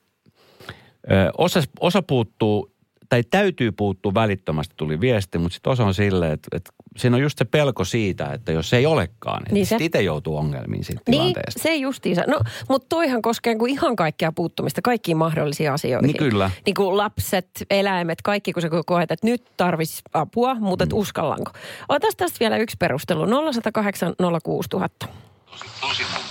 ö, 1.11 1.31
osa, 1.39 1.63
osa 1.81 2.03
puuttuu 2.03 2.74
tai 3.09 3.23
täytyy 3.31 3.73
puuttua 3.73 4.15
välittömästi, 4.15 4.75
tuli 4.77 5.01
viesti, 5.01 5.39
mutta 5.39 5.55
sitten 5.55 5.71
osa 5.73 5.85
on 5.85 5.95
silleen, 5.95 6.33
että, 6.33 6.49
että 6.57 6.71
siinä 6.97 7.17
on 7.17 7.23
just 7.23 7.39
se 7.39 7.45
pelko 7.45 7.85
siitä, 7.85 8.27
että 8.33 8.53
jos 8.53 8.73
ei 8.73 8.87
olekaan, 8.87 9.43
niin, 9.43 9.55
Niin 9.55 9.67
se- 9.67 9.77
itse 9.81 10.03
joutuu 10.03 10.37
ongelmiin 10.37 10.85
siitä 10.85 11.03
Niin, 11.09 11.21
tilanteesta. 11.21 11.63
se 11.63 11.75
justiinsa. 11.75 12.23
No, 12.27 12.41
mutta 12.69 12.87
toihan 12.89 13.23
koskee 13.23 13.57
kuin 13.57 13.73
ihan 13.73 13.97
kaikkea 13.97 14.33
puuttumista, 14.33 14.83
kaikkiin 14.83 15.17
mahdollisiin 15.17 15.73
asioihin. 15.73 16.07
Niin 16.07 16.17
kyllä. 16.17 16.51
Niin 16.67 16.75
kuin 16.75 16.97
lapset, 16.97 17.49
eläimet, 17.71 18.23
kaikki 18.23 18.53
kun 18.53 18.63
sä 18.63 18.69
koet, 18.87 19.11
että 19.11 19.27
nyt 19.27 19.43
tarvitsisi 19.57 20.03
apua, 20.15 20.55
mutta 20.55 20.85
et 20.85 20.93
uskallanko. 20.93 21.51
Otas 21.89 22.17
tästä 22.17 22.37
vielä 22.41 22.57
yksi 22.57 22.77
perustelu. 22.81 23.27
0108 23.53 24.15
06000. 24.43 25.09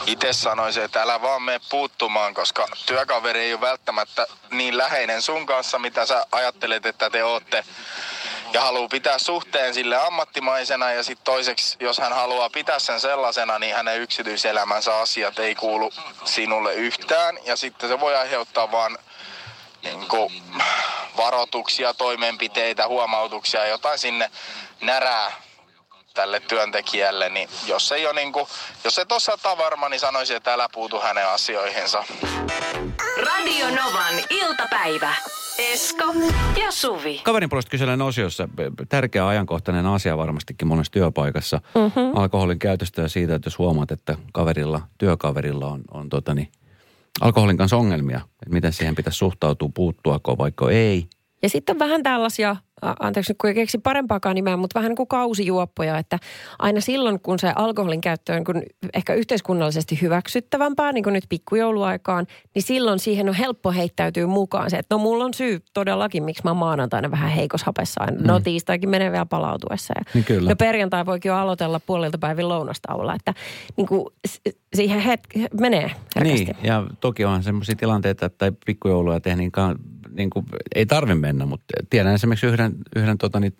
Itse 0.05 0.33
sanoisin, 0.33 0.83
että 0.83 1.01
älä 1.01 1.21
vaan 1.21 1.41
mene 1.41 1.59
puuttumaan, 1.69 2.33
koska 2.33 2.67
työkaveri 2.85 3.39
ei 3.39 3.53
ole 3.53 3.61
välttämättä 3.61 4.27
niin 4.51 4.77
läheinen 4.77 5.21
sun 5.21 5.45
kanssa, 5.45 5.79
mitä 5.79 6.05
sä 6.05 6.25
ajattelet, 6.31 6.85
että 6.85 7.09
te 7.09 7.23
ootte. 7.23 7.63
Ja 8.53 8.61
haluaa 8.61 8.87
pitää 8.87 9.19
suhteen 9.19 9.73
sille 9.73 9.97
ammattimaisena 9.97 10.91
ja 10.91 11.03
sitten 11.03 11.25
toiseksi, 11.25 11.77
jos 11.79 11.97
hän 11.97 12.13
haluaa 12.13 12.49
pitää 12.49 12.79
sen 12.79 12.99
sellaisena, 12.99 13.59
niin 13.59 13.75
hänen 13.75 14.01
yksityiselämänsä 14.01 14.97
asiat 14.97 15.39
ei 15.39 15.55
kuulu 15.55 15.93
sinulle 16.25 16.73
yhtään. 16.73 17.39
Ja 17.45 17.55
sitten 17.55 17.89
se 17.89 17.99
voi 17.99 18.15
aiheuttaa 18.15 18.71
vaan 18.71 18.97
niin 19.83 20.07
kuin, 20.07 20.43
varoituksia, 21.17 21.93
toimenpiteitä, 21.93 22.87
huomautuksia, 22.87 23.67
jotain 23.67 23.99
sinne 23.99 24.31
närää 24.81 25.31
tälle 26.13 26.39
työntekijälle, 26.39 27.29
niin 27.29 27.49
jos 27.67 27.91
ei 27.91 28.07
ole 28.07 28.13
niin 28.13 28.33
kuin, 28.33 28.45
jos 28.83 28.97
et 28.97 29.11
ole 29.11 29.19
sata 29.19 29.57
varma, 29.57 29.89
niin 29.89 29.99
sanoisin, 29.99 30.37
että 30.37 30.53
älä 30.53 30.67
puutu 30.73 30.99
hänen 30.99 31.27
asioihinsa. 31.27 32.03
Radio 33.17 33.65
Novan 33.69 34.13
iltapäivä. 34.29 35.15
Esko 35.57 36.03
ja 36.63 36.71
Suvi. 36.71 37.21
Kaverin 37.23 37.49
puolesta 37.49 37.69
kyselen 37.69 38.01
osiossa 38.01 38.49
tärkeä 38.89 39.27
ajankohtainen 39.27 39.85
asia 39.85 40.17
varmastikin 40.17 40.67
monessa 40.67 40.91
työpaikassa. 40.91 41.61
Mm-hmm. 41.75 42.17
Alkoholin 42.17 42.59
käytöstä 42.59 43.01
ja 43.01 43.09
siitä, 43.09 43.35
että 43.35 43.47
jos 43.47 43.57
huomaat, 43.57 43.91
että 43.91 44.17
kaverilla, 44.33 44.81
työkaverilla 44.97 45.67
on, 45.67 45.81
on 45.91 46.09
tota 46.09 46.33
niin, 46.33 46.51
alkoholin 47.21 47.57
kanssa 47.57 47.77
ongelmia, 47.77 48.17
että 48.17 48.53
miten 48.53 48.73
siihen 48.73 48.95
pitäisi 48.95 49.17
suhtautua, 49.17 49.69
puuttuako 49.73 50.37
vaikka 50.37 50.71
ei. 50.71 51.07
Ja 51.41 51.49
sitten 51.49 51.75
on 51.75 51.79
vähän 51.79 52.03
tällaisia, 52.03 52.55
anteeksi 52.81 53.31
nyt 53.31 53.37
kun 53.37 53.47
ei 53.47 53.53
keksi 53.53 53.77
parempaakaan 53.77 54.35
nimeä, 54.35 54.57
mutta 54.57 54.79
vähän 54.79 54.89
niin 54.89 54.97
kuin 54.97 55.07
kausijuoppoja, 55.07 55.97
että 55.97 56.19
aina 56.59 56.81
silloin 56.81 57.19
kun 57.19 57.39
se 57.39 57.53
alkoholin 57.55 58.01
käyttö 58.01 58.33
on 58.33 58.43
kun 58.43 58.63
ehkä 58.93 59.13
yhteiskunnallisesti 59.13 60.01
hyväksyttävämpää, 60.01 60.91
niin 60.91 61.03
kuin 61.03 61.13
nyt 61.13 61.25
pikkujouluaikaan, 61.29 62.27
niin 62.55 62.63
silloin 62.63 62.99
siihen 62.99 63.29
on 63.29 63.35
helppo 63.35 63.71
heittäytyä 63.71 64.27
mukaan 64.27 64.69
se, 64.69 64.77
että 64.77 64.95
no 64.95 64.99
mulla 64.99 65.25
on 65.25 65.33
syy 65.33 65.59
todellakin, 65.73 66.23
miksi 66.23 66.43
mä 66.43 66.49
oon 66.49 66.57
maanantaina 66.57 67.11
vähän 67.11 67.29
heikossa 67.29 67.65
hapessa 67.65 68.03
aina. 68.03 68.21
No 68.21 68.39
tiistaikin 68.39 68.89
menee 68.89 69.11
vielä 69.11 69.25
palautuessa. 69.25 69.93
Ja, 69.97 70.11
Niin 70.13 70.25
kyllä. 70.25 70.49
No 70.49 70.55
perjantai 70.55 71.05
voikin 71.05 71.29
jo 71.29 71.35
aloitella 71.35 71.79
puolilta 71.79 72.17
päivin 72.17 72.49
lounastauolla, 72.49 73.15
että 73.15 73.33
niin 73.77 73.87
kuin 73.87 74.05
siihen 74.75 74.99
hetki 74.99 75.45
menee 75.59 75.91
herkästi. 76.15 76.45
Niin, 76.45 76.55
ja 76.63 76.87
toki 76.99 77.25
onhan 77.25 77.43
semmoisia 77.43 77.75
tilanteita, 77.75 78.25
että 78.25 78.45
ei 78.45 78.51
pikkujouluja 78.65 79.19
tehdä, 79.19 79.37
niin, 79.37 79.51
niin 80.15 80.29
kuin, 80.29 80.45
ei 80.75 80.85
tarvi 80.85 81.15
mennä, 81.15 81.45
mutta 81.45 81.65
tiedän 81.89 82.13
esimerkiksi 82.13 82.47
yhden, 82.47 82.72
yhden 82.95 83.17
tota, 83.17 83.39
niin, 83.39 83.53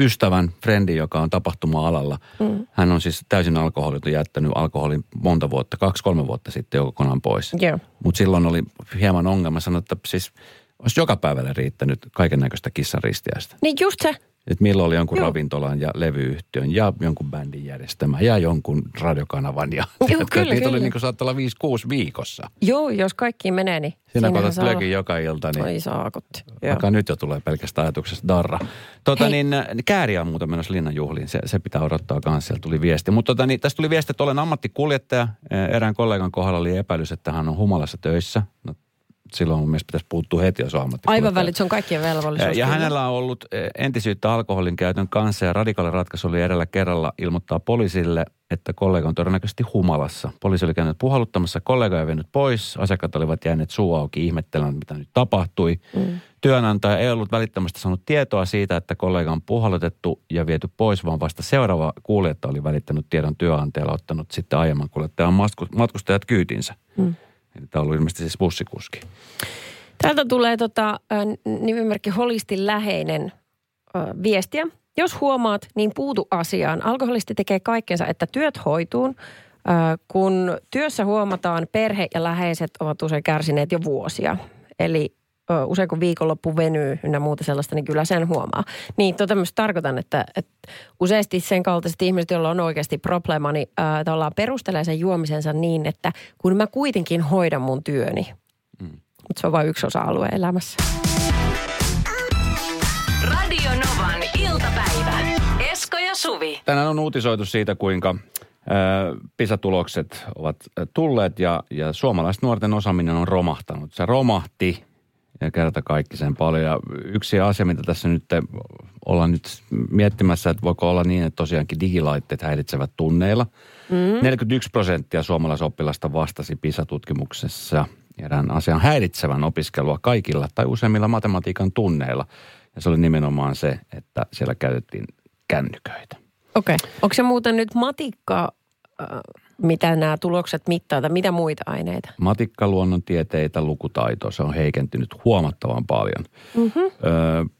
ystävän, 0.00 0.48
frendi, 0.62 0.96
joka 0.96 1.20
on 1.20 1.30
tapahtuma-alalla. 1.30 2.18
Mm. 2.40 2.66
Hän 2.72 2.92
on 2.92 3.00
siis 3.00 3.24
täysin 3.28 3.56
alkoholiton 3.56 4.12
jättänyt 4.12 4.52
alkoholin 4.54 5.04
monta 5.22 5.50
vuotta, 5.50 5.76
kaksi-kolme 5.76 6.26
vuotta 6.26 6.50
sitten 6.50 6.78
jo 6.78 6.84
kokonaan 6.84 7.22
pois. 7.22 7.52
Joo. 7.60 7.78
Mutta 8.04 8.18
silloin 8.18 8.46
oli 8.46 8.62
hieman 9.00 9.26
ongelma 9.26 9.60
sanoa, 9.60 9.78
että 9.78 9.96
siis 10.06 10.32
olisi 10.78 11.00
joka 11.00 11.16
päivälle 11.16 11.52
riittänyt 11.52 11.98
kaiken 12.12 12.40
näköistä 12.40 12.70
kissan 12.70 13.02
ristiäistä. 13.02 13.56
Niin 13.62 13.76
just 13.80 13.96
se. 14.02 14.14
Että 14.50 14.62
milloin 14.62 14.86
oli 14.86 14.94
jonkun 14.94 15.18
Joo. 15.18 15.26
ravintolan 15.26 15.80
ja 15.80 15.90
levyyhtiön 15.94 16.74
ja 16.74 16.92
jonkun 17.00 17.30
bändin 17.30 17.64
järjestämä 17.64 18.20
ja 18.20 18.38
jonkun 18.38 18.82
radiokanavan. 19.00 19.72
Ja, 19.72 19.84
Joo, 20.08 20.20
kyllä, 20.32 20.54
niitä 20.54 20.68
oli 20.68 20.72
kyllä. 20.72 20.78
niin 20.78 20.92
kuin 20.92 21.00
saattaa 21.00 21.28
olla 21.28 21.38
5-6 21.84 21.88
viikossa. 21.88 22.50
Joo, 22.62 22.88
jos 22.90 23.14
kaikkiin 23.14 23.54
menee, 23.54 23.80
niin 23.80 23.94
saa 24.20 24.30
olla- 24.30 24.50
plökin 24.60 24.90
joka 24.90 25.18
ilta, 25.18 25.50
niin 25.54 25.64
Oi 25.64 25.80
saakotti. 25.80 26.42
Joo. 26.62 26.70
Vaikka 26.70 26.90
nyt 26.90 27.08
jo 27.08 27.16
tulee 27.16 27.40
pelkästään 27.40 27.86
ajatuksesta 27.86 28.28
darra. 28.28 28.58
Tota 29.04 29.24
Hei. 29.24 29.32
niin, 29.32 29.54
kääriä 29.84 30.20
on 30.20 30.26
muuten 30.26 30.50
menossa 30.50 30.72
linnanjuhliin. 30.72 31.28
Se, 31.28 31.38
se 31.44 31.58
pitää 31.58 31.82
odottaa 31.82 32.20
kanssa. 32.20 32.46
Siellä 32.48 32.60
tuli 32.60 32.80
viesti. 32.80 33.10
Mutta 33.10 33.30
tota 33.30 33.46
niin, 33.46 33.60
tästä 33.60 33.76
tuli 33.76 33.90
viesti, 33.90 34.12
että 34.12 34.24
olen 34.24 34.38
ammattikuljettaja. 34.38 35.28
Erään 35.70 35.94
kollegan 35.94 36.32
kohdalla 36.32 36.58
oli 36.58 36.76
epäilys, 36.76 37.12
että 37.12 37.32
hän 37.32 37.48
on 37.48 37.56
humalassa 37.56 37.98
töissä. 38.00 38.42
No, 38.66 38.74
silloin 39.34 39.60
mun 39.60 39.68
mielestä 39.68 39.86
pitäisi 39.86 40.06
puuttua 40.08 40.42
heti, 40.42 40.62
jos 40.62 40.74
on 40.74 40.80
ammattikuljettaja. 40.80 41.28
Aivan 41.28 41.34
välit, 41.34 41.56
se 41.56 41.62
on 41.62 41.68
kaikkien 41.68 42.02
velvollisuus. 42.02 42.56
Ja 42.56 42.66
kyllä. 42.66 42.78
hänellä 42.78 43.08
on 43.08 43.14
ollut 43.14 43.44
eh, 43.52 43.70
entisyyttä 43.78 44.32
alkoholin 44.32 44.76
käytön 44.76 45.08
kanssa 45.08 45.44
ja 45.44 45.52
radikaali 45.52 45.90
ratkaisu 45.90 46.28
oli 46.28 46.42
edellä 46.42 46.66
kerralla 46.66 47.12
ilmoittaa 47.18 47.60
poliisille, 47.60 48.24
että 48.50 48.72
kollega 48.72 49.08
on 49.08 49.14
todennäköisesti 49.14 49.62
humalassa. 49.62 50.30
Poliisi 50.40 50.64
oli 50.64 50.74
käynyt 50.74 50.98
puhalluttamassa 50.98 51.60
kollega 51.60 51.96
ja 51.96 52.06
vienyt 52.06 52.26
pois. 52.32 52.76
Asiakkaat 52.76 53.16
olivat 53.16 53.44
jääneet 53.44 53.70
suu 53.70 53.94
auki 53.94 54.26
ihmettelemään, 54.26 54.74
mitä 54.74 54.94
nyt 54.94 55.08
tapahtui. 55.12 55.80
Mm. 55.96 56.20
Työnantaja 56.40 56.98
ei 56.98 57.10
ollut 57.10 57.32
välittömästi 57.32 57.80
saanut 57.80 58.02
tietoa 58.06 58.44
siitä, 58.44 58.76
että 58.76 58.94
kollega 58.94 59.32
on 59.32 59.42
puhallutettu 59.42 60.22
ja 60.30 60.46
viety 60.46 60.68
pois, 60.76 61.04
vaan 61.04 61.20
vasta 61.20 61.42
seuraava 61.42 61.92
kuljettaja 62.02 62.50
oli 62.50 62.64
välittänyt 62.64 63.06
tiedon 63.10 63.36
työnantajalle, 63.36 63.92
ottanut 63.92 64.30
sitten 64.30 64.58
aiemman 64.58 64.90
kuljettajan 64.90 65.34
matku- 65.34 65.76
matkustajat 65.76 66.24
kyytinsä. 66.24 66.74
Mm. 66.96 67.14
Tämä 67.56 67.80
on 67.80 67.82
ollut 67.82 67.94
ilmeisesti 67.94 68.22
siis 68.22 68.38
bussikuski. 68.38 69.00
Täältä 70.02 70.24
tulee 70.28 70.56
tota, 70.56 71.00
nimimerkki 71.60 72.10
Holistin 72.10 72.66
läheinen 72.66 73.32
äh, 73.96 74.02
viestiä. 74.22 74.66
Jos 74.96 75.20
huomaat, 75.20 75.68
niin 75.74 75.90
puutu 75.94 76.28
asiaan. 76.30 76.84
Alkoholisti 76.84 77.34
tekee 77.34 77.60
kaikkensa, 77.60 78.06
että 78.06 78.26
työt 78.26 78.64
hoituun. 78.64 79.14
Äh, 79.68 79.98
kun 80.08 80.58
työssä 80.70 81.04
huomataan, 81.04 81.66
perhe 81.72 82.06
ja 82.14 82.22
läheiset 82.22 82.70
ovat 82.80 83.02
usein 83.02 83.22
kärsineet 83.22 83.72
jo 83.72 83.78
vuosia. 83.84 84.36
Eli 84.78 85.14
ö, 85.14 85.25
usein 85.66 85.88
kun 85.88 86.00
viikonloppu 86.00 86.56
venyy 86.56 86.98
ynnä 87.04 87.20
muuta 87.20 87.44
sellaista, 87.44 87.74
niin 87.74 87.84
kyllä 87.84 88.04
sen 88.04 88.28
huomaa. 88.28 88.64
Niin 88.96 89.14
tota 89.14 89.34
myös 89.34 89.52
tarkoitan, 89.52 89.98
että, 89.98 90.24
että 90.36 90.72
useasti 91.00 91.40
sen 91.40 91.62
kaltaiset 91.62 92.02
ihmiset, 92.02 92.30
joilla 92.30 92.50
on 92.50 92.60
oikeasti 92.60 92.98
probleema, 92.98 93.52
niin 93.52 93.68
äh, 93.80 94.04
tavallaan 94.04 94.32
perustelee 94.36 94.84
sen 94.84 94.98
juomisensa 94.98 95.52
niin, 95.52 95.86
että 95.86 96.12
kun 96.38 96.56
mä 96.56 96.66
kuitenkin 96.66 97.20
hoidan 97.20 97.62
mun 97.62 97.84
työni, 97.84 98.32
mutta 99.28 99.40
se 99.40 99.46
on 99.46 99.52
vain 99.52 99.68
yksi 99.68 99.86
osa-alue 99.86 100.28
elämässä. 100.32 100.76
Radio 103.24 103.70
Novan 103.70 104.22
iltapäivä. 104.38 105.18
Esko 105.72 105.98
ja 105.98 106.14
Suvi. 106.14 106.60
Tänään 106.64 106.88
on 106.88 106.98
uutisoitu 106.98 107.44
siitä, 107.44 107.74
kuinka 107.74 108.14
ö, 108.14 109.26
PISA-tulokset 109.36 110.24
ovat 110.36 110.56
tulleet 110.94 111.38
ja, 111.38 111.62
ja 111.70 111.92
suomalaiset 111.92 112.42
nuorten 112.42 112.74
osaaminen 112.74 113.14
on 113.14 113.28
romahtanut. 113.28 113.94
Se 113.94 114.06
romahti 114.06 114.84
ja 115.40 115.50
kerta 115.50 115.82
kaikki 115.82 116.16
sen 116.16 116.36
paljon. 116.36 116.64
Ja 116.64 116.78
yksi 117.04 117.40
asia, 117.40 117.66
mitä 117.66 117.82
tässä 117.82 118.08
nyt 118.08 118.24
ollaan 119.06 119.32
nyt 119.32 119.62
miettimässä, 119.90 120.50
että 120.50 120.62
voiko 120.62 120.90
olla 120.90 121.02
niin, 121.04 121.22
että 121.22 121.36
tosiaankin 121.36 121.80
digilaitteet 121.80 122.42
häiritsevät 122.42 122.90
tunneilla. 122.96 123.46
Mm. 123.90 124.22
41 124.22 124.70
prosenttia 124.70 125.22
suomalaisoppilasta 125.22 126.12
vastasi 126.12 126.56
PISA-tutkimuksessa 126.56 127.86
erään 128.18 128.50
asian 128.50 128.80
häiritsevän 128.80 129.44
opiskelua 129.44 129.98
kaikilla 130.02 130.48
tai 130.54 130.64
useimmilla 130.64 131.08
matematiikan 131.08 131.72
tunneilla. 131.72 132.26
Ja 132.74 132.80
se 132.80 132.88
oli 132.88 132.98
nimenomaan 132.98 133.56
se, 133.56 133.80
että 133.96 134.26
siellä 134.32 134.54
käytettiin 134.54 135.04
kännyköitä. 135.48 136.16
Okei. 136.54 136.74
Okay. 136.74 136.90
Onko 137.02 137.14
se 137.14 137.22
muuten 137.22 137.56
nyt 137.56 137.74
matikkaa, 137.74 138.52
äh, 139.00 139.08
mitä 139.62 139.96
nämä 139.96 140.16
tulokset 140.20 140.68
mittaa, 140.68 141.00
tai 141.00 141.10
mitä 141.10 141.32
muita 141.32 141.62
aineita? 141.66 142.10
Matikka, 142.20 142.68
luonnontieteitä, 142.68 143.62
lukutaito, 143.62 144.30
se 144.30 144.42
on 144.42 144.54
heikentynyt 144.54 145.14
huomattavan 145.24 145.86
paljon. 145.86 146.24
Mm-hmm. 146.54 146.82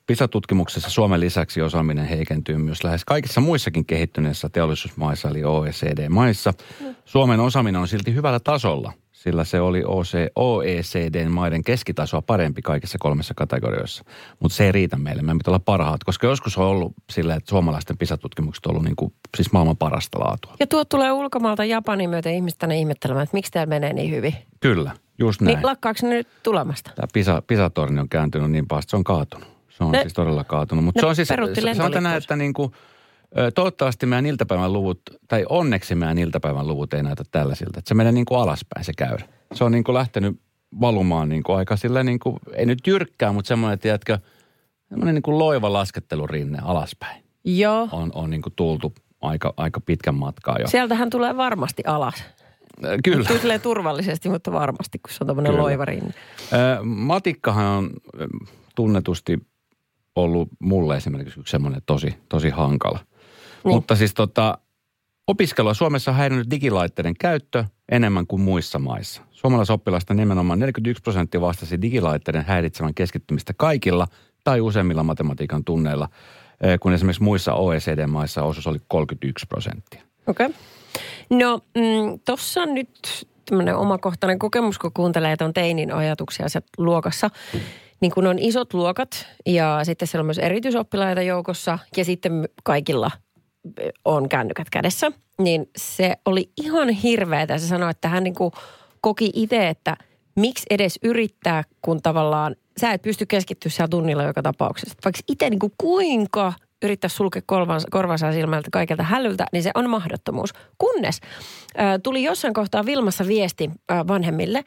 PISA-tutkimuksessa 0.06 0.90
Suomen 0.90 1.20
lisäksi 1.20 1.62
osaaminen 1.62 2.06
heikentyy 2.06 2.58
myös 2.58 2.84
lähes 2.84 3.04
kaikissa 3.04 3.40
muissakin 3.40 3.86
kehittyneissä 3.86 4.48
teollisuusmaissa, 4.48 5.28
eli 5.28 5.44
OECD-maissa. 5.44 6.54
Suomen 7.04 7.40
osaaminen 7.40 7.80
on 7.80 7.88
silti 7.88 8.14
hyvällä 8.14 8.40
tasolla, 8.40 8.92
sillä 9.26 9.44
se 9.44 9.60
oli 9.60 9.82
OECD-maiden 10.36 11.64
keskitasoa 11.64 12.22
parempi 12.22 12.62
kaikissa 12.62 12.98
kolmessa 13.00 13.34
kategorioissa. 13.34 14.04
Mutta 14.40 14.56
se 14.56 14.64
ei 14.64 14.72
riitä 14.72 14.96
meille, 14.96 15.22
meidän 15.22 15.38
pitää 15.38 15.50
olla 15.50 15.62
parhaat, 15.64 16.04
koska 16.04 16.26
joskus 16.26 16.58
on 16.58 16.66
ollut 16.66 16.92
sillä, 17.10 17.34
että 17.34 17.50
suomalaisten 17.50 17.98
PISA-tutkimukset 17.98 18.66
on 18.66 18.70
ollut 18.70 18.84
niin 18.84 18.96
kuin, 18.96 19.12
siis 19.36 19.52
maailman 19.52 19.76
parasta 19.76 20.20
laatua. 20.20 20.54
Ja 20.60 20.66
tuo 20.66 20.84
tulee 20.84 21.12
ulkomaalta 21.12 21.64
Japanin 21.64 22.10
myötä 22.10 22.30
ihmistä 22.30 22.58
tänne 22.58 22.78
ihmettelemään, 22.78 23.24
että 23.24 23.36
miksi 23.36 23.52
täällä 23.52 23.68
menee 23.68 23.92
niin 23.92 24.10
hyvin. 24.10 24.34
Kyllä, 24.60 24.90
just 25.18 25.40
näin. 25.40 25.54
Niin 25.56 25.66
lakkaako 25.66 25.98
ne 26.02 26.08
nyt 26.08 26.28
tulemasta? 26.42 26.90
Tämä 26.94 27.06
Pisa, 27.12 27.42
Pisa-torni 27.46 28.00
on 28.00 28.08
kääntynyt 28.08 28.50
niin 28.50 28.66
pahasti, 28.68 28.90
se 28.90 28.96
on 28.96 29.04
kaatunut. 29.04 29.48
Se 29.68 29.84
on 29.84 29.92
Ne- 29.92 30.00
siis 30.00 30.12
todella 30.12 30.44
kaatunut. 30.44 30.84
Mutta 30.84 31.00
se 31.00 31.06
on 31.06 31.16
siis, 31.16 31.28
sanotaan 31.28 32.02
näin, 32.02 32.18
että 32.18 32.36
niin 32.36 32.52
kuin, 32.52 32.72
Toivottavasti 33.54 34.06
meidän 34.06 34.26
iltapäivän 34.26 34.72
luvut, 34.72 35.00
tai 35.28 35.44
onneksi 35.48 35.94
meidän 35.94 36.18
iltapäivän 36.18 36.66
luvut 36.66 36.94
ei 36.94 37.02
näytä 37.02 37.24
tällaisilta. 37.30 37.78
Että 37.78 37.88
se 37.88 37.94
menee 37.94 38.12
niin 38.12 38.24
kuin 38.24 38.40
alaspäin 38.40 38.84
se 38.84 38.92
käyrä. 38.98 39.26
Se 39.54 39.64
on 39.64 39.72
niin 39.72 39.84
kuin 39.84 39.94
lähtenyt 39.94 40.40
valumaan 40.80 41.28
niin 41.28 41.42
kuin 41.42 41.56
aika 41.58 41.76
sillä 41.76 42.02
niin 42.02 42.18
kuin, 42.18 42.36
ei 42.54 42.66
nyt 42.66 42.86
jyrkkää, 42.86 43.32
mutta 43.32 43.48
semmoinen, 43.48 43.78
tiedätkö, 43.78 44.18
semmoinen 44.88 45.14
niin 45.14 45.22
kuin 45.22 45.38
loiva 45.38 45.72
laskettelurinne 45.72 46.58
alaspäin. 46.62 47.24
Joo. 47.44 47.88
On, 47.92 48.10
on 48.14 48.30
niin 48.30 48.42
kuin 48.42 48.52
tultu 48.56 48.94
aika, 49.20 49.54
aika 49.56 49.80
pitkän 49.80 50.14
matkaa 50.14 50.58
jo. 50.58 50.66
Sieltähän 50.66 51.10
tulee 51.10 51.36
varmasti 51.36 51.82
alas. 51.86 52.24
Kyllä. 53.04 53.28
Tulee 53.42 53.58
turvallisesti, 53.58 54.28
mutta 54.28 54.52
varmasti, 54.52 54.98
kun 54.98 55.10
se 55.10 55.18
on 55.20 55.26
tämmöinen 55.26 55.52
Kyllä. 55.52 55.62
loivarinne. 55.62 56.14
Matikkahan 56.82 57.66
on 57.66 57.90
tunnetusti 58.74 59.38
ollut 60.16 60.48
mulle 60.58 60.96
esimerkiksi 60.96 61.40
yksi 61.40 61.50
semmoinen 61.50 61.82
tosi, 61.86 62.14
tosi 62.28 62.50
hankala. 62.50 62.98
Niin. 63.66 63.74
Mutta 63.74 63.96
siis 63.96 64.14
tota, 64.14 64.58
opiskelua 65.26 65.74
Suomessa 65.74 66.10
on 66.10 66.16
häirinyt 66.16 66.50
digilaitteiden 66.50 67.14
käyttö 67.20 67.64
enemmän 67.92 68.26
kuin 68.26 68.42
muissa 68.42 68.78
maissa. 68.78 69.22
Suomalaisoppilaista 69.30 70.14
nimenomaan 70.14 70.58
41 70.58 71.02
prosenttia 71.02 71.40
vastasi 71.40 71.82
digilaitteiden 71.82 72.44
häiritsevän 72.44 72.94
keskittymistä 72.94 73.52
kaikilla 73.56 74.06
tai 74.44 74.60
useimmilla 74.60 75.02
matematiikan 75.02 75.64
tunneilla, 75.64 76.08
ö, 76.64 76.78
kun 76.78 76.92
esimerkiksi 76.92 77.22
muissa 77.22 77.54
OECD-maissa 77.54 78.42
osuus 78.42 78.66
oli 78.66 78.78
31 78.88 79.46
prosenttia. 79.46 80.02
Okei. 80.26 80.46
Okay. 80.46 80.58
No, 81.30 81.60
mm, 81.74 82.20
tuossa 82.24 82.62
on 82.62 82.74
nyt 82.74 83.26
tämmöinen 83.44 83.76
omakohtainen 83.76 84.38
kokemus, 84.38 84.78
kun 84.78 84.92
kuuntelee 84.94 85.36
tuon 85.36 85.54
teinin 85.54 85.92
ajatuksia 85.92 86.48
sieltä 86.48 86.68
luokassa. 86.78 87.30
Niin 88.00 88.12
kun 88.12 88.26
on 88.26 88.38
isot 88.38 88.74
luokat 88.74 89.26
ja 89.46 89.80
sitten 89.82 90.08
siellä 90.08 90.22
on 90.22 90.26
myös 90.26 90.38
erityisoppilaita 90.38 91.22
joukossa 91.22 91.78
ja 91.96 92.04
sitten 92.04 92.48
kaikilla 92.64 93.10
on 94.04 94.28
kännykät 94.28 94.70
kädessä. 94.70 95.12
Niin 95.42 95.70
se 95.76 96.14
oli 96.24 96.50
ihan 96.56 96.88
hirveetä. 96.88 97.58
Se 97.58 97.66
sanoi, 97.66 97.90
että 97.90 98.08
hän 98.08 98.24
niin 98.24 98.34
kuin 98.34 98.52
koki 99.00 99.30
itse, 99.34 99.68
että 99.68 99.96
miksi 100.36 100.66
edes 100.70 100.98
yrittää, 101.02 101.64
kun 101.82 102.02
tavallaan 102.02 102.56
sä 102.80 102.92
et 102.92 103.02
pysty 103.02 103.26
keskittyä 103.26 103.70
siellä 103.70 103.88
tunnilla 103.88 104.22
joka 104.22 104.42
tapauksessa. 104.42 104.96
Vaikka 105.04 105.20
itse 105.28 105.50
niin 105.50 105.58
kuin 105.58 105.72
kuinka 105.78 106.52
yrittää 106.82 107.08
sulkea 107.08 107.42
korvansa, 107.90 108.32
silmältä 108.32 108.68
kaikelta 108.72 109.02
hälyltä, 109.02 109.46
niin 109.52 109.62
se 109.62 109.70
on 109.74 109.90
mahdottomuus. 109.90 110.52
Kunnes 110.78 111.20
ää, 111.76 111.98
tuli 111.98 112.22
jossain 112.22 112.54
kohtaa 112.54 112.86
Vilmassa 112.86 113.26
viesti 113.26 113.70
ää, 113.88 114.08
vanhemmille, 114.08 114.64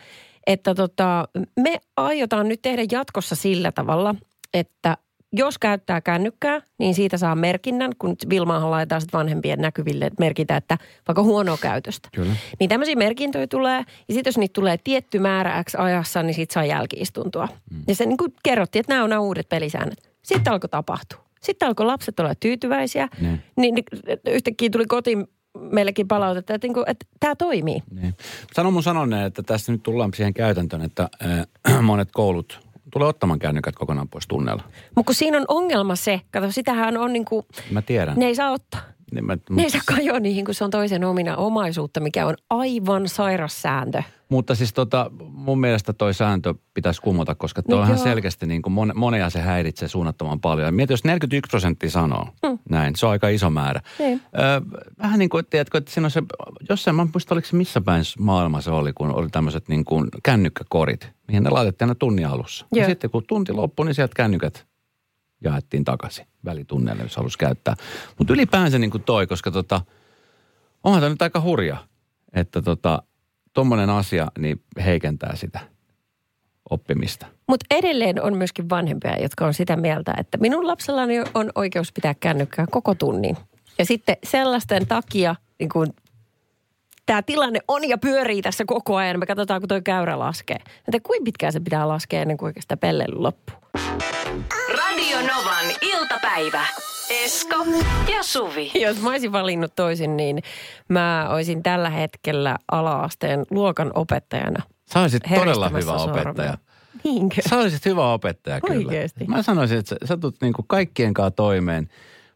että 0.47 0.75
tota, 0.75 1.27
me 1.59 1.81
aiotaan 1.97 2.47
nyt 2.47 2.61
tehdä 2.61 2.81
jatkossa 2.91 3.35
sillä 3.35 3.71
tavalla, 3.71 4.15
että 4.53 4.97
jos 5.33 5.57
käyttää 5.57 6.01
kännykkää, 6.01 6.61
niin 6.77 6.95
siitä 6.95 7.17
saa 7.17 7.35
merkinnän, 7.35 7.91
kun 7.99 8.15
Vilmaahan 8.29 8.71
laitetaan 8.71 9.01
sitten 9.01 9.17
vanhempien 9.17 9.59
näkyville 9.59 10.05
että 10.05 10.19
merkitä, 10.19 10.57
että 10.57 10.77
vaikka 11.07 11.23
huonoa 11.23 11.57
käytöstä. 11.57 12.09
Kyllä. 12.15 12.33
Niin 12.59 12.69
tämmöisiä 12.69 12.95
merkintöjä 12.95 13.47
tulee, 13.47 13.77
ja 13.77 14.13
sitten 14.13 14.29
jos 14.29 14.37
niitä 14.37 14.53
tulee 14.53 14.77
tietty 14.83 15.19
määrä 15.19 15.63
X 15.63 15.75
ajassa, 15.75 16.23
niin 16.23 16.33
siitä 16.33 16.53
saa 16.53 16.65
jälkiistuntua. 16.65 17.47
Mm. 17.71 17.83
Ja 17.87 17.95
se 17.95 18.05
niin 18.05 18.17
kuin 18.17 18.33
kerrottiin, 18.43 18.79
että 18.79 18.93
nämä 18.93 19.03
on 19.03 19.09
nämä 19.09 19.19
uudet 19.19 19.49
pelisäännöt. 19.49 20.09
Sitten 20.21 20.53
alkoi 20.53 20.69
tapahtua. 20.69 21.19
Sitten 21.41 21.67
alkoi 21.67 21.85
lapset 21.85 22.19
olla 22.19 22.35
tyytyväisiä. 22.35 23.07
Niin. 23.21 23.41
Niin, 23.55 23.75
niin 23.75 23.85
yhtäkkiä 24.27 24.69
tuli 24.69 24.85
kotiin 24.85 25.27
meillekin 25.71 26.07
palautetta, 26.07 26.53
että, 26.53 26.67
niin 26.67 26.73
kuin, 26.73 26.83
että 26.87 27.05
tämä 27.19 27.35
toimii. 27.35 27.83
Niin. 27.91 28.13
Sano 28.53 28.71
mun 28.71 28.83
sanoneen, 28.83 29.25
että 29.25 29.43
tässä 29.43 29.71
nyt 29.71 29.83
tullaan 29.83 30.13
siihen 30.15 30.33
käytäntöön, 30.33 30.81
että 30.81 31.09
äh, 31.69 31.81
monet 31.81 32.09
koulut 32.11 32.68
tulee 32.91 33.07
ottamaan 33.07 33.39
kännykät 33.39 33.75
kokonaan 33.75 34.09
pois 34.09 34.27
tunnella. 34.27 34.63
Mutta 34.95 35.07
kun 35.07 35.15
siinä 35.15 35.37
on 35.37 35.45
ongelma 35.47 35.95
se, 35.95 36.21
kato 36.31 36.51
sitähän 36.51 36.97
on 36.97 37.13
niin 37.13 37.25
kuin, 37.25 37.45
Mä 37.71 37.81
tiedän. 37.81 38.17
ne 38.19 38.25
ei 38.25 38.35
saa 38.35 38.51
ottaa. 38.51 38.81
Niin 39.11 39.25
mä, 39.25 39.37
Ne 39.49 39.63
ei 39.63 39.69
saa 39.69 39.81
kajoa 39.85 40.19
niihin, 40.19 40.45
kun 40.45 40.53
se 40.53 40.63
on 40.63 40.71
toisen 40.71 41.03
omina 41.03 41.35
omaisuutta, 41.35 41.99
mikä 41.99 42.25
on 42.25 42.35
aivan 42.49 43.07
sairas 43.07 43.61
sääntö. 43.61 44.03
Mutta 44.29 44.55
siis 44.55 44.73
tota, 44.73 45.11
mun 45.19 45.59
mielestä 45.59 45.93
toi 45.93 46.13
sääntö 46.13 46.53
pitäisi 46.73 47.01
kumota, 47.01 47.35
koska 47.35 47.61
Niin 47.61 47.69
toihan 47.69 47.95
joo. 47.95 48.03
selkeästi 48.03 48.45
niin 48.45 48.61
kuin 48.61 48.73
mon, 48.73 48.91
monia 48.95 49.29
se 49.29 49.39
häiritsee 49.39 49.87
suunnattoman 49.87 50.39
paljon. 50.39 50.65
Ja 50.65 50.71
mieti, 50.71 50.93
jos 50.93 51.03
41 51.03 51.49
prosenttia 51.49 51.89
sanoo 51.89 52.27
mm. 52.43 52.59
näin, 52.69 52.95
se 52.95 53.05
on 53.05 53.11
aika 53.11 53.29
iso 53.29 53.49
määrä. 53.49 53.81
Niin. 53.99 54.21
Öö, 54.39 54.61
vähän 54.99 55.19
niin 55.19 55.29
kuin, 55.29 55.45
tiedätkö, 55.49 55.77
että 55.77 55.91
siinä 55.91 56.07
on 56.07 56.11
se, 56.11 56.23
jossain, 56.69 56.95
mä 56.95 57.07
muista, 57.13 57.35
oliko 57.35 57.47
se 57.47 57.55
missä 57.55 57.81
päin 57.81 58.03
maailma 58.19 58.61
se 58.61 58.71
oli, 58.71 58.93
kun 58.93 59.15
oli 59.15 59.29
tämmöiset 59.29 59.67
niin 59.67 59.85
kuin 59.85 60.07
kännykkäkorit, 60.23 61.09
mihin 61.27 61.43
ne 61.43 61.49
laitettiin 61.49 61.85
aina 61.85 61.95
tunnin 61.95 62.27
alussa. 62.27 62.65
Ja 62.75 62.85
sitten 62.85 63.09
kun 63.09 63.23
tunti 63.27 63.53
loppui, 63.53 63.85
niin 63.85 63.95
sieltä 63.95 64.13
kännykät 64.15 64.68
jaettiin 65.43 65.83
takaisin 65.83 66.25
välitunneille, 66.45 67.03
jos 67.03 67.15
halusi 67.15 67.37
käyttää. 67.37 67.75
Mutta 68.17 68.33
ylipäänsä 68.33 68.79
niin 68.79 68.91
kuin 68.91 69.03
toi, 69.03 69.27
koska 69.27 69.51
tota, 69.51 69.81
onhan 70.83 71.01
tämä 71.01 71.09
nyt 71.09 71.21
aika 71.21 71.41
hurja, 71.41 71.77
että 72.33 72.61
tota, 72.61 73.03
tuommoinen 73.53 73.89
asia 73.89 74.27
niin 74.39 74.63
heikentää 74.85 75.35
sitä 75.35 75.59
oppimista. 76.69 77.25
Mutta 77.47 77.65
edelleen 77.71 78.21
on 78.21 78.37
myöskin 78.37 78.69
vanhempia, 78.69 79.21
jotka 79.21 79.45
on 79.45 79.53
sitä 79.53 79.75
mieltä, 79.75 80.13
että 80.17 80.37
minun 80.37 80.67
lapsellani 80.67 81.19
on 81.33 81.51
oikeus 81.55 81.91
pitää 81.93 82.15
kännykkää 82.19 82.65
koko 82.71 82.95
tunnin. 82.95 83.37
Ja 83.77 83.85
sitten 83.85 84.17
sellaisten 84.23 84.87
takia 84.87 85.35
niin 85.59 85.69
kun 85.69 85.93
tämä 87.05 87.21
tilanne 87.21 87.59
on 87.67 87.89
ja 87.89 87.97
pyörii 87.97 88.41
tässä 88.41 88.63
koko 88.67 88.95
ajan. 88.95 89.19
Me 89.19 89.25
katsotaan, 89.25 89.61
kun 89.61 89.67
tuo 89.67 89.81
käyrä 89.83 90.19
laskee. 90.19 90.57
Että 90.87 90.99
kuinka 91.03 91.23
pitkään 91.23 91.53
se 91.53 91.59
pitää 91.59 91.87
laskea 91.87 92.21
ennen 92.21 92.37
kuin 92.37 92.47
oikeastaan 92.47 92.79
pelleily 92.79 93.15
loppuu. 93.15 93.55
Novan 95.27 95.65
iltapäivä. 95.81 96.65
Esko 97.09 97.55
ja 98.11 98.23
Suvi. 98.23 98.71
Jos 98.75 99.01
mä 99.01 99.09
olisin 99.09 99.31
valinnut 99.31 99.75
toisin, 99.75 100.17
niin 100.17 100.39
mä 100.89 101.27
olisin 101.29 101.63
tällä 101.63 101.89
hetkellä 101.89 102.57
ala-asteen 102.71 103.45
luokan 103.51 103.91
opettajana. 103.95 104.63
Sä 104.93 104.99
olisit 104.99 105.23
todella 105.35 105.69
hyvä 105.69 105.81
sormea. 105.99 106.21
opettaja. 106.21 106.57
Niinkö? 107.03 107.35
Sä 107.49 107.57
olisit 107.57 107.85
hyvä 107.85 108.13
opettaja 108.13 108.61
kyllä. 108.61 108.87
Oikeesti? 108.87 109.25
Mä 109.27 109.41
sanoisin, 109.41 109.77
että 109.77 109.89
sä, 109.89 109.95
sä 110.07 110.17
tulet 110.17 110.35
niinku 110.41 110.63
kaikkien 110.67 111.13
kanssa 111.13 111.31
toimeen. 111.31 111.89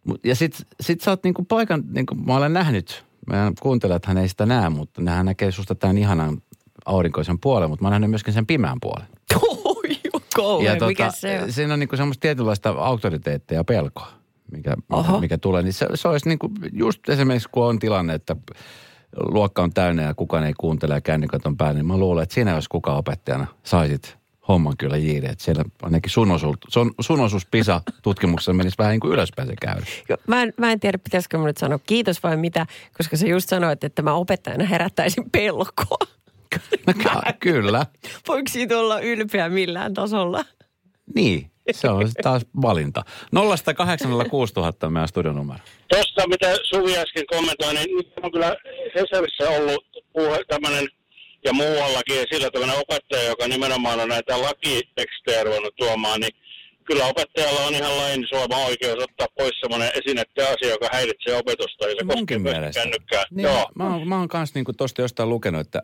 Mut- 0.10 0.20
Ja 0.26 0.36
sit, 0.36 0.56
sit 0.82 1.02
sä 1.02 1.12
oot 1.12 1.24
niinku 1.24 1.44
paikan, 1.46 1.84
niinku 1.92 2.16
mä 2.16 2.36
olen 2.36 2.54
nähnyt, 2.54 3.06
meidän 3.30 3.54
kuuntelijathan 3.62 4.18
ei 4.18 4.30
sitä 4.30 4.46
näe, 4.46 4.70
mutta 4.70 5.02
nehän 5.02 5.26
näkee 5.26 5.52
susta 5.52 5.76
tämän 5.76 5.98
ihanan 5.98 6.42
aurinkoisen 6.86 7.40
puolen, 7.40 7.70
mutta 7.70 7.84
mä 7.84 7.88
oon 7.88 7.92
nähnyt 7.92 8.10
myöskin 8.10 8.34
sen 8.34 8.46
pimeän 8.46 8.78
puolen. 8.82 9.08
Oi, 10.38 10.44
kauhean, 10.44 10.88
mikä 10.88 11.12
se 11.12 11.42
on? 11.44 11.52
siinä 11.52 11.74
on 11.74 11.80
niinku 11.80 11.98
semmoista 11.98 12.22
tietynlaista 12.22 12.70
auktoriteettia 12.70 13.58
ja 13.58 13.64
pelkoa, 13.64 14.12
mikä, 14.52 14.76
Oho. 14.90 15.20
mikä, 15.20 15.38
tulee. 15.38 15.62
Niin 15.62 15.74
se, 15.74 15.88
se 15.94 16.08
olisi 16.08 16.30
niinku, 16.30 16.52
just 16.74 17.10
esimerkiksi 17.10 17.50
kun 17.52 17.66
on 17.66 17.80
tilanne, 17.80 18.14
että 18.14 18.36
luokka 19.18 19.64
on 19.64 19.74
täynnä 19.74 20.04
ja 20.04 20.14
kukaan 20.14 20.44
ei 20.44 20.54
kuuntele 20.58 20.94
ja 20.94 21.02
kännykät 21.02 21.46
on 21.46 21.58
päällä, 21.58 21.74
niin 21.74 21.86
mä 21.86 21.98
luulen, 21.98 22.24
että 22.24 22.36
siinä 22.36 22.52
jos 22.52 22.68
kukaan 22.68 22.98
opettajana 22.98 23.48
saisit 23.64 24.18
homman 24.48 24.78
kyllä 24.78 24.98
jiiri. 24.98 25.28
Että 25.28 25.44
siellä 25.44 25.64
ainakin 25.82 26.12
sun 26.12 26.32
osuus, 26.32 26.58
sun, 26.68 26.94
sun 27.02 27.20
osuus 27.20 27.46
PISA-tutkimuksessa 27.46 28.54
menisi 28.54 28.78
vähän 28.78 28.92
niin 28.92 29.00
kuin 29.00 29.14
ylöspäin 29.14 29.48
se 29.48 29.56
käy. 29.62 29.82
Joo, 30.10 30.18
Mä 30.28 30.42
en, 30.42 30.54
mä 30.58 30.72
en 30.72 30.80
tiedä, 30.80 30.98
pitäisikö 30.98 31.38
mä 31.38 31.46
nyt 31.46 31.58
sanoa 31.58 31.80
kiitos 31.86 32.24
vai 32.24 32.38
mitä, 32.38 32.66
koska 32.98 33.18
sä 33.18 33.28
just 33.28 33.50
sanoit, 33.50 33.84
että 33.84 34.02
mä 34.02 34.14
opettajana 34.14 34.66
herättäisin 34.66 35.30
pelkoa. 35.32 36.08
No, 36.88 36.94
ky- 36.94 37.34
kyllä. 37.40 37.86
Voiko 38.28 38.48
siitä 38.50 38.80
olla 38.80 39.00
ylpeä 39.00 39.50
millään 39.50 39.94
tasolla? 39.94 40.46
Niin, 41.16 41.52
se 41.72 41.90
on 41.90 42.12
taas 42.24 42.42
valinta. 42.62 43.04
0806000 43.36 44.88
on 44.88 44.94
meidän 44.94 45.08
studionumero. 45.08 45.60
Tuosta, 45.88 46.28
mitä 46.28 46.56
Suvi 46.64 46.98
äsken 46.98 47.24
kommentoi, 47.28 47.74
niin 47.74 47.96
nyt 47.98 48.14
on 48.24 48.32
kyllä 48.32 48.56
Hesarissa 48.96 49.50
ollut 49.50 49.86
puhe 50.14 50.40
tämmöinen 50.48 50.88
ja 51.46 51.54
muuallakin 51.54 52.16
esillä 52.20 52.50
tämmöinen 52.52 52.78
opettaja, 52.80 53.24
joka 53.30 53.48
nimenomaan 53.48 54.00
on 54.00 54.10
näitä 54.10 54.42
lakitekstejä 54.42 55.44
ruvennut 55.44 55.76
tuomaan, 55.76 56.20
niin 56.22 56.32
kyllä 56.86 57.06
opettajalla 57.06 57.60
on 57.68 57.76
ihan 57.76 57.98
lain 57.98 58.26
suoma 58.30 58.58
oikeus 58.58 59.04
ottaa 59.04 59.28
pois 59.38 59.60
semmoinen 59.62 59.92
esinnetty 59.96 60.42
asia, 60.44 60.70
joka 60.70 60.90
häiritsee 60.94 61.38
opetusta, 61.38 61.86
ja 61.86 61.92
se 61.92 61.96
koskee 61.98 62.16
Munkin 62.16 62.42
myös 62.42 62.56
mielestä. 62.56 62.82
kännykkää. 62.82 63.24
Niin, 63.32 63.44
Joo. 63.44 63.70
Mä, 63.76 63.90
oon- 63.94 64.08
mä 64.08 64.18
oon 64.18 64.28
kanssa 64.28 64.58
niinku 64.60 64.74
tosta 64.74 65.02
jostain 65.02 65.30
lukenut, 65.30 65.62
että 65.62 65.82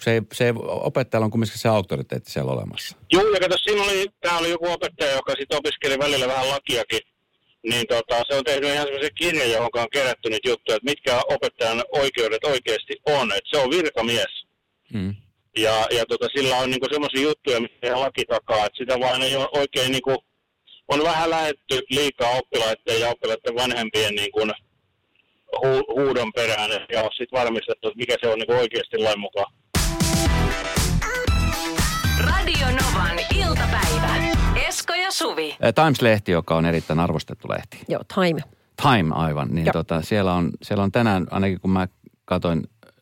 se 0.00 0.22
se 0.32 0.54
opettajalla 0.66 1.24
on 1.24 1.30
kumminkin 1.30 1.58
se 1.58 1.68
auktoriteetti 1.68 2.30
siellä 2.30 2.52
olemassa. 2.52 2.96
Joo, 3.12 3.28
ja 3.34 3.40
kato, 3.40 3.56
siinä 3.58 3.82
oli, 3.82 4.06
tää 4.20 4.38
oli 4.38 4.50
joku 4.50 4.70
opettaja, 4.70 5.12
joka 5.12 5.32
sitten 5.38 5.58
opiskeli 5.58 5.98
välillä 5.98 6.28
vähän 6.28 6.48
lakiakin, 6.48 7.00
niin 7.70 7.86
tota, 7.86 8.22
se 8.28 8.34
on 8.36 8.44
tehnyt 8.44 8.70
ihan 8.70 8.86
semmoisen 8.86 9.14
kirjan, 9.14 9.50
johon 9.50 9.70
on 9.74 9.90
kerätty 9.92 10.30
nyt 10.30 10.44
juttuja, 10.44 10.76
että 10.76 10.90
mitkä 10.90 11.20
opettajan 11.28 11.84
oikeudet 11.92 12.44
oikeasti 12.44 12.94
on. 13.06 13.32
Että 13.32 13.50
se 13.50 13.58
on 13.58 13.70
virkamies. 13.70 14.46
Mm. 14.92 15.14
Ja, 15.56 15.86
ja 15.90 16.06
tota, 16.06 16.28
sillä 16.36 16.56
on 16.56 16.70
niinku 16.70 16.86
semmoisia 16.92 17.22
juttuja, 17.22 17.60
mitä 17.60 18.00
laki 18.00 18.24
takaa, 18.24 18.66
että 18.66 18.78
sitä 18.78 19.00
vaan 19.00 19.22
ei 19.22 19.36
ole 19.36 19.48
oikein 19.52 19.92
niinku, 19.92 20.24
on 20.88 21.02
vähän 21.02 21.30
lähetty 21.30 21.80
liikaa 21.90 22.30
oppilaiden 22.30 23.00
ja 23.00 23.08
oppilaiden 23.08 23.54
vanhempien 23.54 24.14
niinku 24.14 24.40
hu, 25.60 25.84
huudon 25.94 26.32
perään 26.32 26.70
ja 26.92 27.02
on 27.02 27.10
sitten 27.12 27.38
varmistettu, 27.38 27.88
että 27.88 27.98
mikä 27.98 28.16
se 28.20 28.28
on 28.28 28.38
niinku 28.38 28.52
oikeasti 28.52 28.98
lain 28.98 29.20
mukaan. 29.20 29.52
Radio 32.24 32.66
Novan 32.66 33.18
iltapäivä. 33.36 34.14
Esko 34.68 34.94
ja 34.94 35.10
Suvi. 35.10 35.56
Times-lehti, 35.74 36.32
joka 36.32 36.56
on 36.56 36.66
erittäin 36.66 37.00
arvostettu 37.00 37.48
lehti. 37.48 37.80
Joo, 37.88 38.02
time. 38.14 38.42
Time 38.82 39.14
aivan, 39.14 39.48
niin 39.48 39.66
Joo. 39.66 39.72
tota, 39.72 40.02
siellä, 40.02 40.34
on, 40.34 40.50
siellä 40.62 40.84
on 40.84 40.92
tänään, 40.92 41.26
ainakin 41.30 41.60
kun 41.60 41.70
mä 41.70 41.88
katsoin 42.24 42.58
äh, 42.58 42.92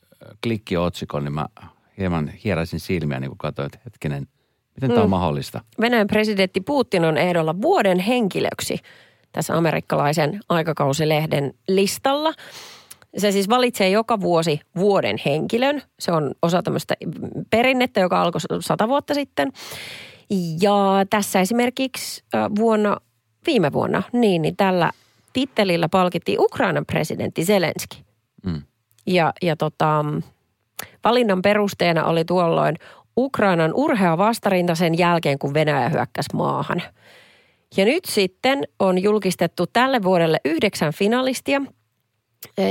klikkiotsikon, 0.42 1.24
niin 1.24 1.34
mä 1.34 1.46
hieman 1.98 2.28
hieräisin 2.44 2.80
silmiä, 2.80 3.20
niin 3.20 3.30
kun 3.30 3.38
katsoin, 3.38 3.66
että 3.66 3.78
hetkinen, 3.84 4.26
miten 4.74 4.90
tämä 4.90 5.02
on 5.02 5.10
mahdollista? 5.10 5.60
Venäjän 5.80 6.06
presidentti 6.06 6.60
Putin 6.60 7.04
on 7.04 7.18
ehdolla 7.18 7.62
vuoden 7.62 7.98
henkilöksi 7.98 8.78
tässä 9.32 9.56
amerikkalaisen 9.56 10.40
aikakausilehden 10.48 11.54
listalla. 11.68 12.32
Se 13.16 13.32
siis 13.32 13.48
valitsee 13.48 13.90
joka 13.90 14.20
vuosi 14.20 14.60
vuoden 14.76 15.16
henkilön. 15.24 15.82
Se 16.00 16.12
on 16.12 16.34
osa 16.42 16.62
tämmöistä 16.62 16.94
perinnettä, 17.50 18.00
joka 18.00 18.22
alkoi 18.22 18.40
sata 18.60 18.88
vuotta 18.88 19.14
sitten. 19.14 19.52
Ja 20.62 21.06
tässä 21.10 21.40
esimerkiksi 21.40 22.24
vuonna, 22.58 22.96
viime 23.46 23.72
vuonna, 23.72 24.02
niin, 24.12 24.42
niin 24.42 24.56
tällä 24.56 24.90
tittelillä 25.32 25.88
palkittiin 25.88 26.40
Ukrainan 26.40 26.86
presidentti 26.86 27.44
Zelenski. 27.44 28.04
Mm. 28.44 28.62
Ja, 29.06 29.32
ja 29.42 29.56
tota, 29.56 30.04
valinnan 31.04 31.42
perusteena 31.42 32.04
oli 32.04 32.24
tuolloin 32.24 32.76
Ukrainan 33.16 33.74
urhea 33.74 34.18
vastarinta 34.18 34.74
sen 34.74 34.98
jälkeen, 34.98 35.38
kun 35.38 35.54
Venäjä 35.54 35.88
hyökkäsi 35.88 36.28
maahan. 36.34 36.82
Ja 37.76 37.84
nyt 37.84 38.04
sitten 38.04 38.64
on 38.78 39.02
julkistettu 39.02 39.66
tälle 39.66 40.02
vuodelle 40.02 40.40
yhdeksän 40.44 40.92
finalistia, 40.92 41.62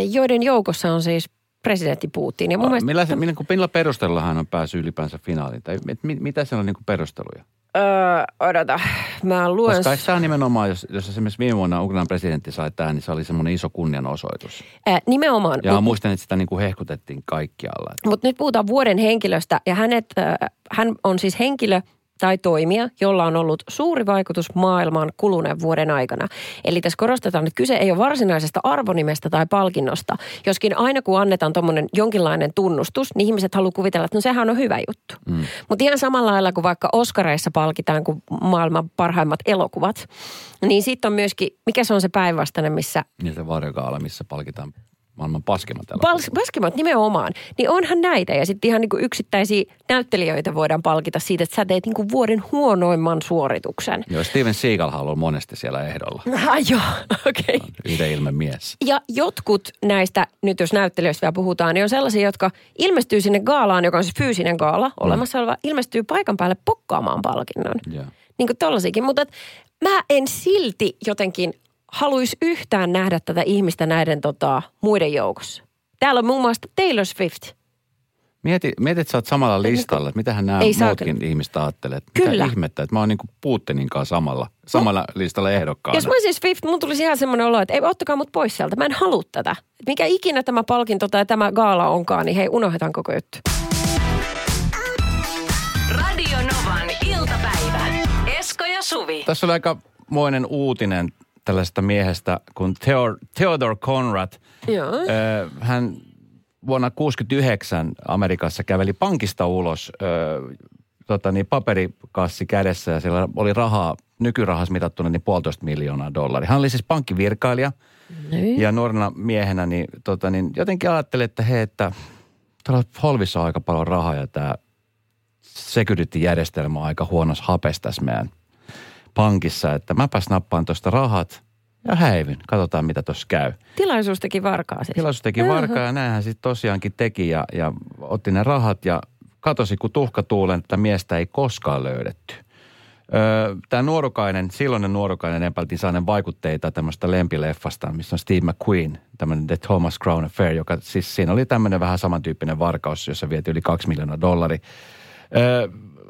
joiden 0.10 0.44
joukossa 0.44 0.94
on 0.94 1.04
siis 1.04 1.30
presidentti 1.64 2.08
Putin. 2.08 2.52
Ja 2.52 2.58
mun 2.58 2.68
mielestä, 2.68 2.86
Millä, 2.86 3.06
se, 3.06 3.16
millä, 3.16 3.34
millä 3.50 3.68
perusteella 3.68 4.22
hän 4.22 4.38
on 4.38 4.48
päässyt 4.48 4.82
ylipäänsä 4.82 5.18
finaaliin? 5.18 5.64
Tai 5.64 5.78
mit, 5.86 6.00
mit, 6.04 6.20
mitä 6.20 6.46
siellä 6.46 6.60
on 6.60 6.66
niin 6.66 6.76
perusteluja? 6.86 7.44
öö, 7.78 8.50
odota, 8.50 8.80
mä 9.24 9.50
luen... 9.52 9.78
Koska 9.78 9.92
eikö 9.92 10.04
tämä 10.06 10.16
on 10.16 10.22
nimenomaan, 10.22 10.70
jos, 10.70 10.88
jos 10.90 11.10
esimerkiksi 11.10 11.40
viime 11.40 11.58
vuonna 11.58 11.84
Ukrainan 11.84 12.08
presidentti 12.08 12.52
sai 12.52 12.72
tämän, 12.72 12.96
niin 12.96 13.04
se 13.04 13.12
oli 13.12 13.24
semmoinen 13.24 13.54
iso 13.54 13.70
kunnianosoitus. 13.70 14.64
Äh, 14.88 15.02
nimenomaan. 15.08 15.60
Ja 15.64 15.82
muistan, 15.82 16.12
että 16.12 16.22
sitä 16.22 16.36
niin 16.36 16.48
kuin 16.48 16.62
hehkutettiin 16.62 17.24
kaikkialla. 17.26 17.94
Mutta 18.06 18.28
nyt 18.28 18.38
puhutaan 18.38 18.68
vuoden 18.68 18.98
henkilöstä 18.98 19.62
ja 19.66 19.76
hänet, 19.76 20.06
äh, 20.18 20.36
hän 20.72 20.96
on 21.04 21.20
siis 21.20 21.40
henkilö 21.40 21.82
tai 22.20 22.38
toimija, 22.38 22.90
jolla 23.02 23.26
on 23.26 23.36
ollut 23.36 23.64
suuri 23.70 24.06
vaikutus 24.06 24.56
maailmaan 24.56 25.12
kuluneen 25.18 25.60
vuoden 25.60 25.92
aikana. 25.92 26.28
Eli 26.66 26.82
tässä 26.82 26.98
korostetaan, 26.98 27.48
että 27.48 27.58
kyse 27.58 27.76
ei 27.76 27.92
ole 27.92 27.98
varsinaisesta 27.98 28.60
arvonimestä 28.64 29.30
tai 29.30 29.46
palkinnosta. 29.50 30.16
Joskin 30.46 30.78
aina 30.78 31.02
kun 31.02 31.22
annetaan 31.22 31.54
tuommoinen 31.54 31.86
jonkinlainen 31.94 32.52
tunnustus, 32.56 33.16
niin 33.16 33.26
ihmiset 33.26 33.56
haluaa 33.56 33.72
kuvitella, 33.76 34.06
että 34.06 34.18
no 34.18 34.22
sehän 34.22 34.50
on 34.50 34.58
hyvä 34.58 34.80
juttu. 34.88 35.16
Mm. 35.30 35.46
Mutta 35.70 35.84
ihan 35.84 35.98
samalla 35.98 36.32
lailla 36.32 36.52
kuin 36.52 36.64
vaikka 36.64 36.90
Oscareissa 36.94 37.52
palkitaan 37.52 38.04
kuin 38.04 38.24
maailman 38.42 38.90
parhaimmat 38.90 39.40
elokuvat, 39.46 40.10
niin 40.62 40.84
sitten 40.84 41.10
on 41.10 41.14
myöskin, 41.14 41.50
mikä 41.66 41.84
se 41.84 41.94
on 41.94 42.02
se 42.02 42.10
päinvastainen, 42.10 42.74
missä 42.74 43.06
Niin 43.24 43.36
se 43.36 43.48
varjokaala, 43.48 44.00
missä 44.00 44.24
palkitaan 44.24 44.74
maailman 45.20 45.44
paskimmat 45.44 45.92
elokuvat. 45.92 46.30
Paskimmat 46.34 46.76
nimenomaan, 46.76 47.34
niin 47.58 47.70
onhan 47.70 48.02
näitä. 48.02 48.34
Ja 48.34 48.46
sitten 48.46 48.68
ihan 48.68 48.82
niin 48.82 48.90
kuin 48.90 49.04
yksittäisiä 49.04 49.64
näyttelijöitä 49.90 50.56
voidaan 50.56 50.82
palkita 50.82 51.20
siitä, 51.20 51.44
että 51.44 51.56
sä 51.56 51.66
teet 51.66 51.86
niin 51.86 51.94
kuin 51.94 52.12
vuoden 52.12 52.44
huonoimman 52.52 53.22
suorituksen. 53.22 54.04
Joo, 54.10 54.24
Steven 54.24 54.54
Seagal 54.54 54.88
on 54.94 55.00
ollut 55.00 55.20
monesti 55.20 55.56
siellä 55.56 55.88
ehdolla. 55.88 56.24
Ah, 56.50 56.70
joo, 56.70 56.82
okei. 57.28 57.56
Okay. 57.56 57.70
Yhden 57.86 58.12
ilmen 58.12 58.36
mies. 58.36 58.78
Ja 58.86 59.02
jotkut 59.08 59.70
näistä, 59.86 60.28
nyt 60.42 60.60
jos 60.60 60.74
näyttelijöistä 60.74 61.22
vielä 61.22 61.32
puhutaan, 61.32 61.76
niin 61.76 61.84
on 61.84 61.90
sellaisia, 61.90 62.22
jotka 62.22 62.52
ilmestyy 62.78 63.22
sinne 63.22 63.40
gaalaan, 63.40 63.86
joka 63.86 63.98
on 63.98 64.04
siis 64.04 64.16
fyysinen 64.18 64.56
gaala, 64.56 64.92
olemassa 65.00 65.40
oleva, 65.40 65.58
ilmestyy 65.64 66.04
paikan 66.04 66.38
päälle 66.38 66.56
pokkaamaan 66.66 67.22
palkinnon. 67.22 67.76
Joo. 67.92 68.04
Niin 68.38 68.48
kuin. 68.94 69.04
Mutta 69.04 69.26
mä 69.84 70.04
en 70.10 70.28
silti 70.28 70.98
jotenkin 71.08 71.54
haluaisi 71.92 72.38
yhtään 72.42 72.92
nähdä 72.94 73.20
tätä 73.20 73.42
ihmistä 73.46 73.86
näiden 73.86 74.22
tota, 74.22 74.62
muiden 74.82 75.14
joukossa. 75.14 75.64
Täällä 76.00 76.20
on 76.20 76.26
muun 76.26 76.42
muassa 76.42 76.70
Taylor 76.76 77.06
Swift. 77.06 77.52
Mieti, 78.44 78.74
mieti, 78.80 79.02
että 79.02 79.12
sä 79.12 79.18
oot 79.18 79.26
samalla 79.26 79.62
listalla, 79.62 80.10
että 80.10 80.18
mitähän 80.20 80.46
nämä 80.46 80.60
Ei 80.60 80.74
saa 80.74 80.88
muutkin 80.88 81.24
ihmiset 81.24 81.58
ajattelee. 81.58 81.98
Että 81.98 82.12
Mitä 82.20 82.30
Kyllä. 82.30 82.46
ihmettä, 82.46 82.84
että 82.84 82.96
mä 82.96 83.00
oon 83.00 83.10
niin 83.10 83.18
kuin 83.18 83.30
Putinin 83.42 83.90
kanssa 83.90 84.16
samalla, 84.16 84.48
samalla 84.68 85.06
listalla 85.16 85.52
ehdokkaana. 85.52 85.98
Jos 85.98 86.08
mä 86.08 86.14
olisin 86.14 86.34
Swift, 86.34 86.66
mun 86.66 86.80
tulisi 86.80 87.04
ihan 87.04 87.18
semmoinen 87.18 87.48
olo, 87.48 87.60
että 87.60 87.74
ei 87.74 87.82
ottakaa 87.82 88.16
mut 88.16 88.32
pois 88.32 88.58
sieltä. 88.58 88.76
Mä 88.76 88.86
en 88.86 88.92
halua 88.92 89.24
tätä. 89.32 89.52
Et 89.52 89.88
mikä 89.88 90.06
ikinä 90.06 90.44
tämä 90.44 90.64
palkinto 90.64 91.08
tai 91.08 91.26
tämä 91.26 91.52
gaala 91.52 91.90
onkaan, 91.90 92.26
niin 92.26 92.36
hei, 92.36 92.48
unohdetaan 92.52 92.94
koko 92.94 93.14
juttu. 93.14 93.38
Radio 95.92 96.38
Novan 96.38 96.90
iltapäivä. 97.06 97.86
Esko 98.40 98.66
ja 98.66 98.82
Suvi. 98.84 99.24
Tässä 99.26 99.46
oli 99.46 99.54
aika 99.54 99.78
moinen 100.10 100.46
uutinen 100.46 101.10
tällaista 101.50 101.82
miehestä 101.82 102.40
kuin 102.56 102.74
Theodor, 102.74 103.18
Theodor 103.36 103.78
Conrad. 103.78 104.34
Joo. 104.68 104.92
Hän 105.60 105.84
vuonna 106.68 106.90
1969 106.90 107.92
Amerikassa 108.08 108.64
käveli 108.64 108.94
pankista 108.94 109.48
ulos 109.48 109.92
tota 111.08 111.32
niin, 111.32 111.46
paperikassi 111.46 112.46
kädessä 112.46 112.92
ja 112.92 113.00
siellä 113.00 113.28
oli 113.36 113.54
rahaa, 113.54 113.96
nykyrahassa 114.20 114.72
mitattuna 114.72 115.10
niin 115.10 115.22
puolitoista 115.22 115.66
miljoonaa 115.66 116.14
dollaria. 116.14 116.50
Hän 116.50 116.60
oli 116.60 116.70
siis 116.70 116.84
pankkivirkailija 116.84 117.72
Niin. 118.32 118.62
ja 118.62 118.72
nuorena 118.72 119.12
miehenä 119.16 119.66
niin, 119.66 119.86
tota 120.04 120.30
niin 120.30 120.52
jotenkin 120.56 120.90
ajattelin, 120.90 121.26
että 121.26 121.44
hei, 121.44 121.62
että 121.62 121.92
tuolla 122.66 122.84
Holvissa 123.04 123.40
on 123.40 123.46
aika 123.46 123.60
paljon 123.60 123.88
rahaa 123.88 124.16
ja 124.16 124.28
tämä 124.28 124.56
security-järjestelmä 125.42 126.80
on 126.80 126.86
aika 126.86 127.08
huonossa 127.12 127.44
hapessa 127.48 127.82
tässä 127.82 128.02
meidän 128.02 128.30
pankissa, 129.14 129.74
että 129.74 129.94
mäpäs 129.94 130.30
nappaan 130.30 130.66
tuosta 130.66 130.90
rahat 130.90 131.44
ja 131.88 131.96
häivyn. 131.96 132.38
Katsotaan, 132.48 132.86
mitä 132.86 133.04
tuossa 133.04 133.26
käy. 133.30 133.54
Tilaisuus 133.76 134.20
teki 134.20 134.44
varkaa 134.44 134.84
siis. 134.84 134.96
Tilaisuus 134.96 135.22
teki 135.22 135.48
varkaa 135.48 135.84
ja 135.84 135.92
näinhän 135.92 136.24
sitten 136.24 136.42
tosiaankin 136.42 136.94
teki 136.98 137.30
ja, 137.30 137.46
ja 137.54 137.74
otti 138.02 138.32
ne 138.32 138.44
rahat 138.44 138.86
ja 138.86 139.02
katosi 139.40 139.78
kuin 139.78 139.94
tuhkatuulen, 139.94 140.60
että 140.60 140.78
miestä 140.78 141.18
ei 141.18 141.26
koskaan 141.26 141.84
löydetty. 141.84 142.36
Tämä 143.70 143.84
nuorukainen, 143.84 144.52
silloinen 144.52 144.94
nuorukainen 144.94 145.44
epäiltiin 145.44 145.80
saaneen 145.80 146.06
vaikutteita 146.06 146.72
tämmöistä 146.72 147.12
lempileffasta, 147.12 147.92
missä 147.92 148.16
on 148.16 148.20
Steve 148.20 148.42
McQueen, 148.42 149.00
tämmöinen 149.18 149.48
The 149.48 149.58
Thomas 149.58 150.00
Crown 150.04 150.26
Affair, 150.26 150.54
joka 150.54 150.78
siis 150.82 151.16
siinä 151.16 151.34
oli 151.34 151.46
tämmöinen 151.46 151.80
vähän 151.80 151.98
samantyyppinen 151.98 152.60
varkaus, 152.60 153.08
jossa 153.08 153.30
vietiin 153.30 153.52
yli 153.52 153.62
kaksi 153.62 153.88
miljoonaa 153.88 154.22
dollari. 154.22 154.58
Öö, 155.36 155.68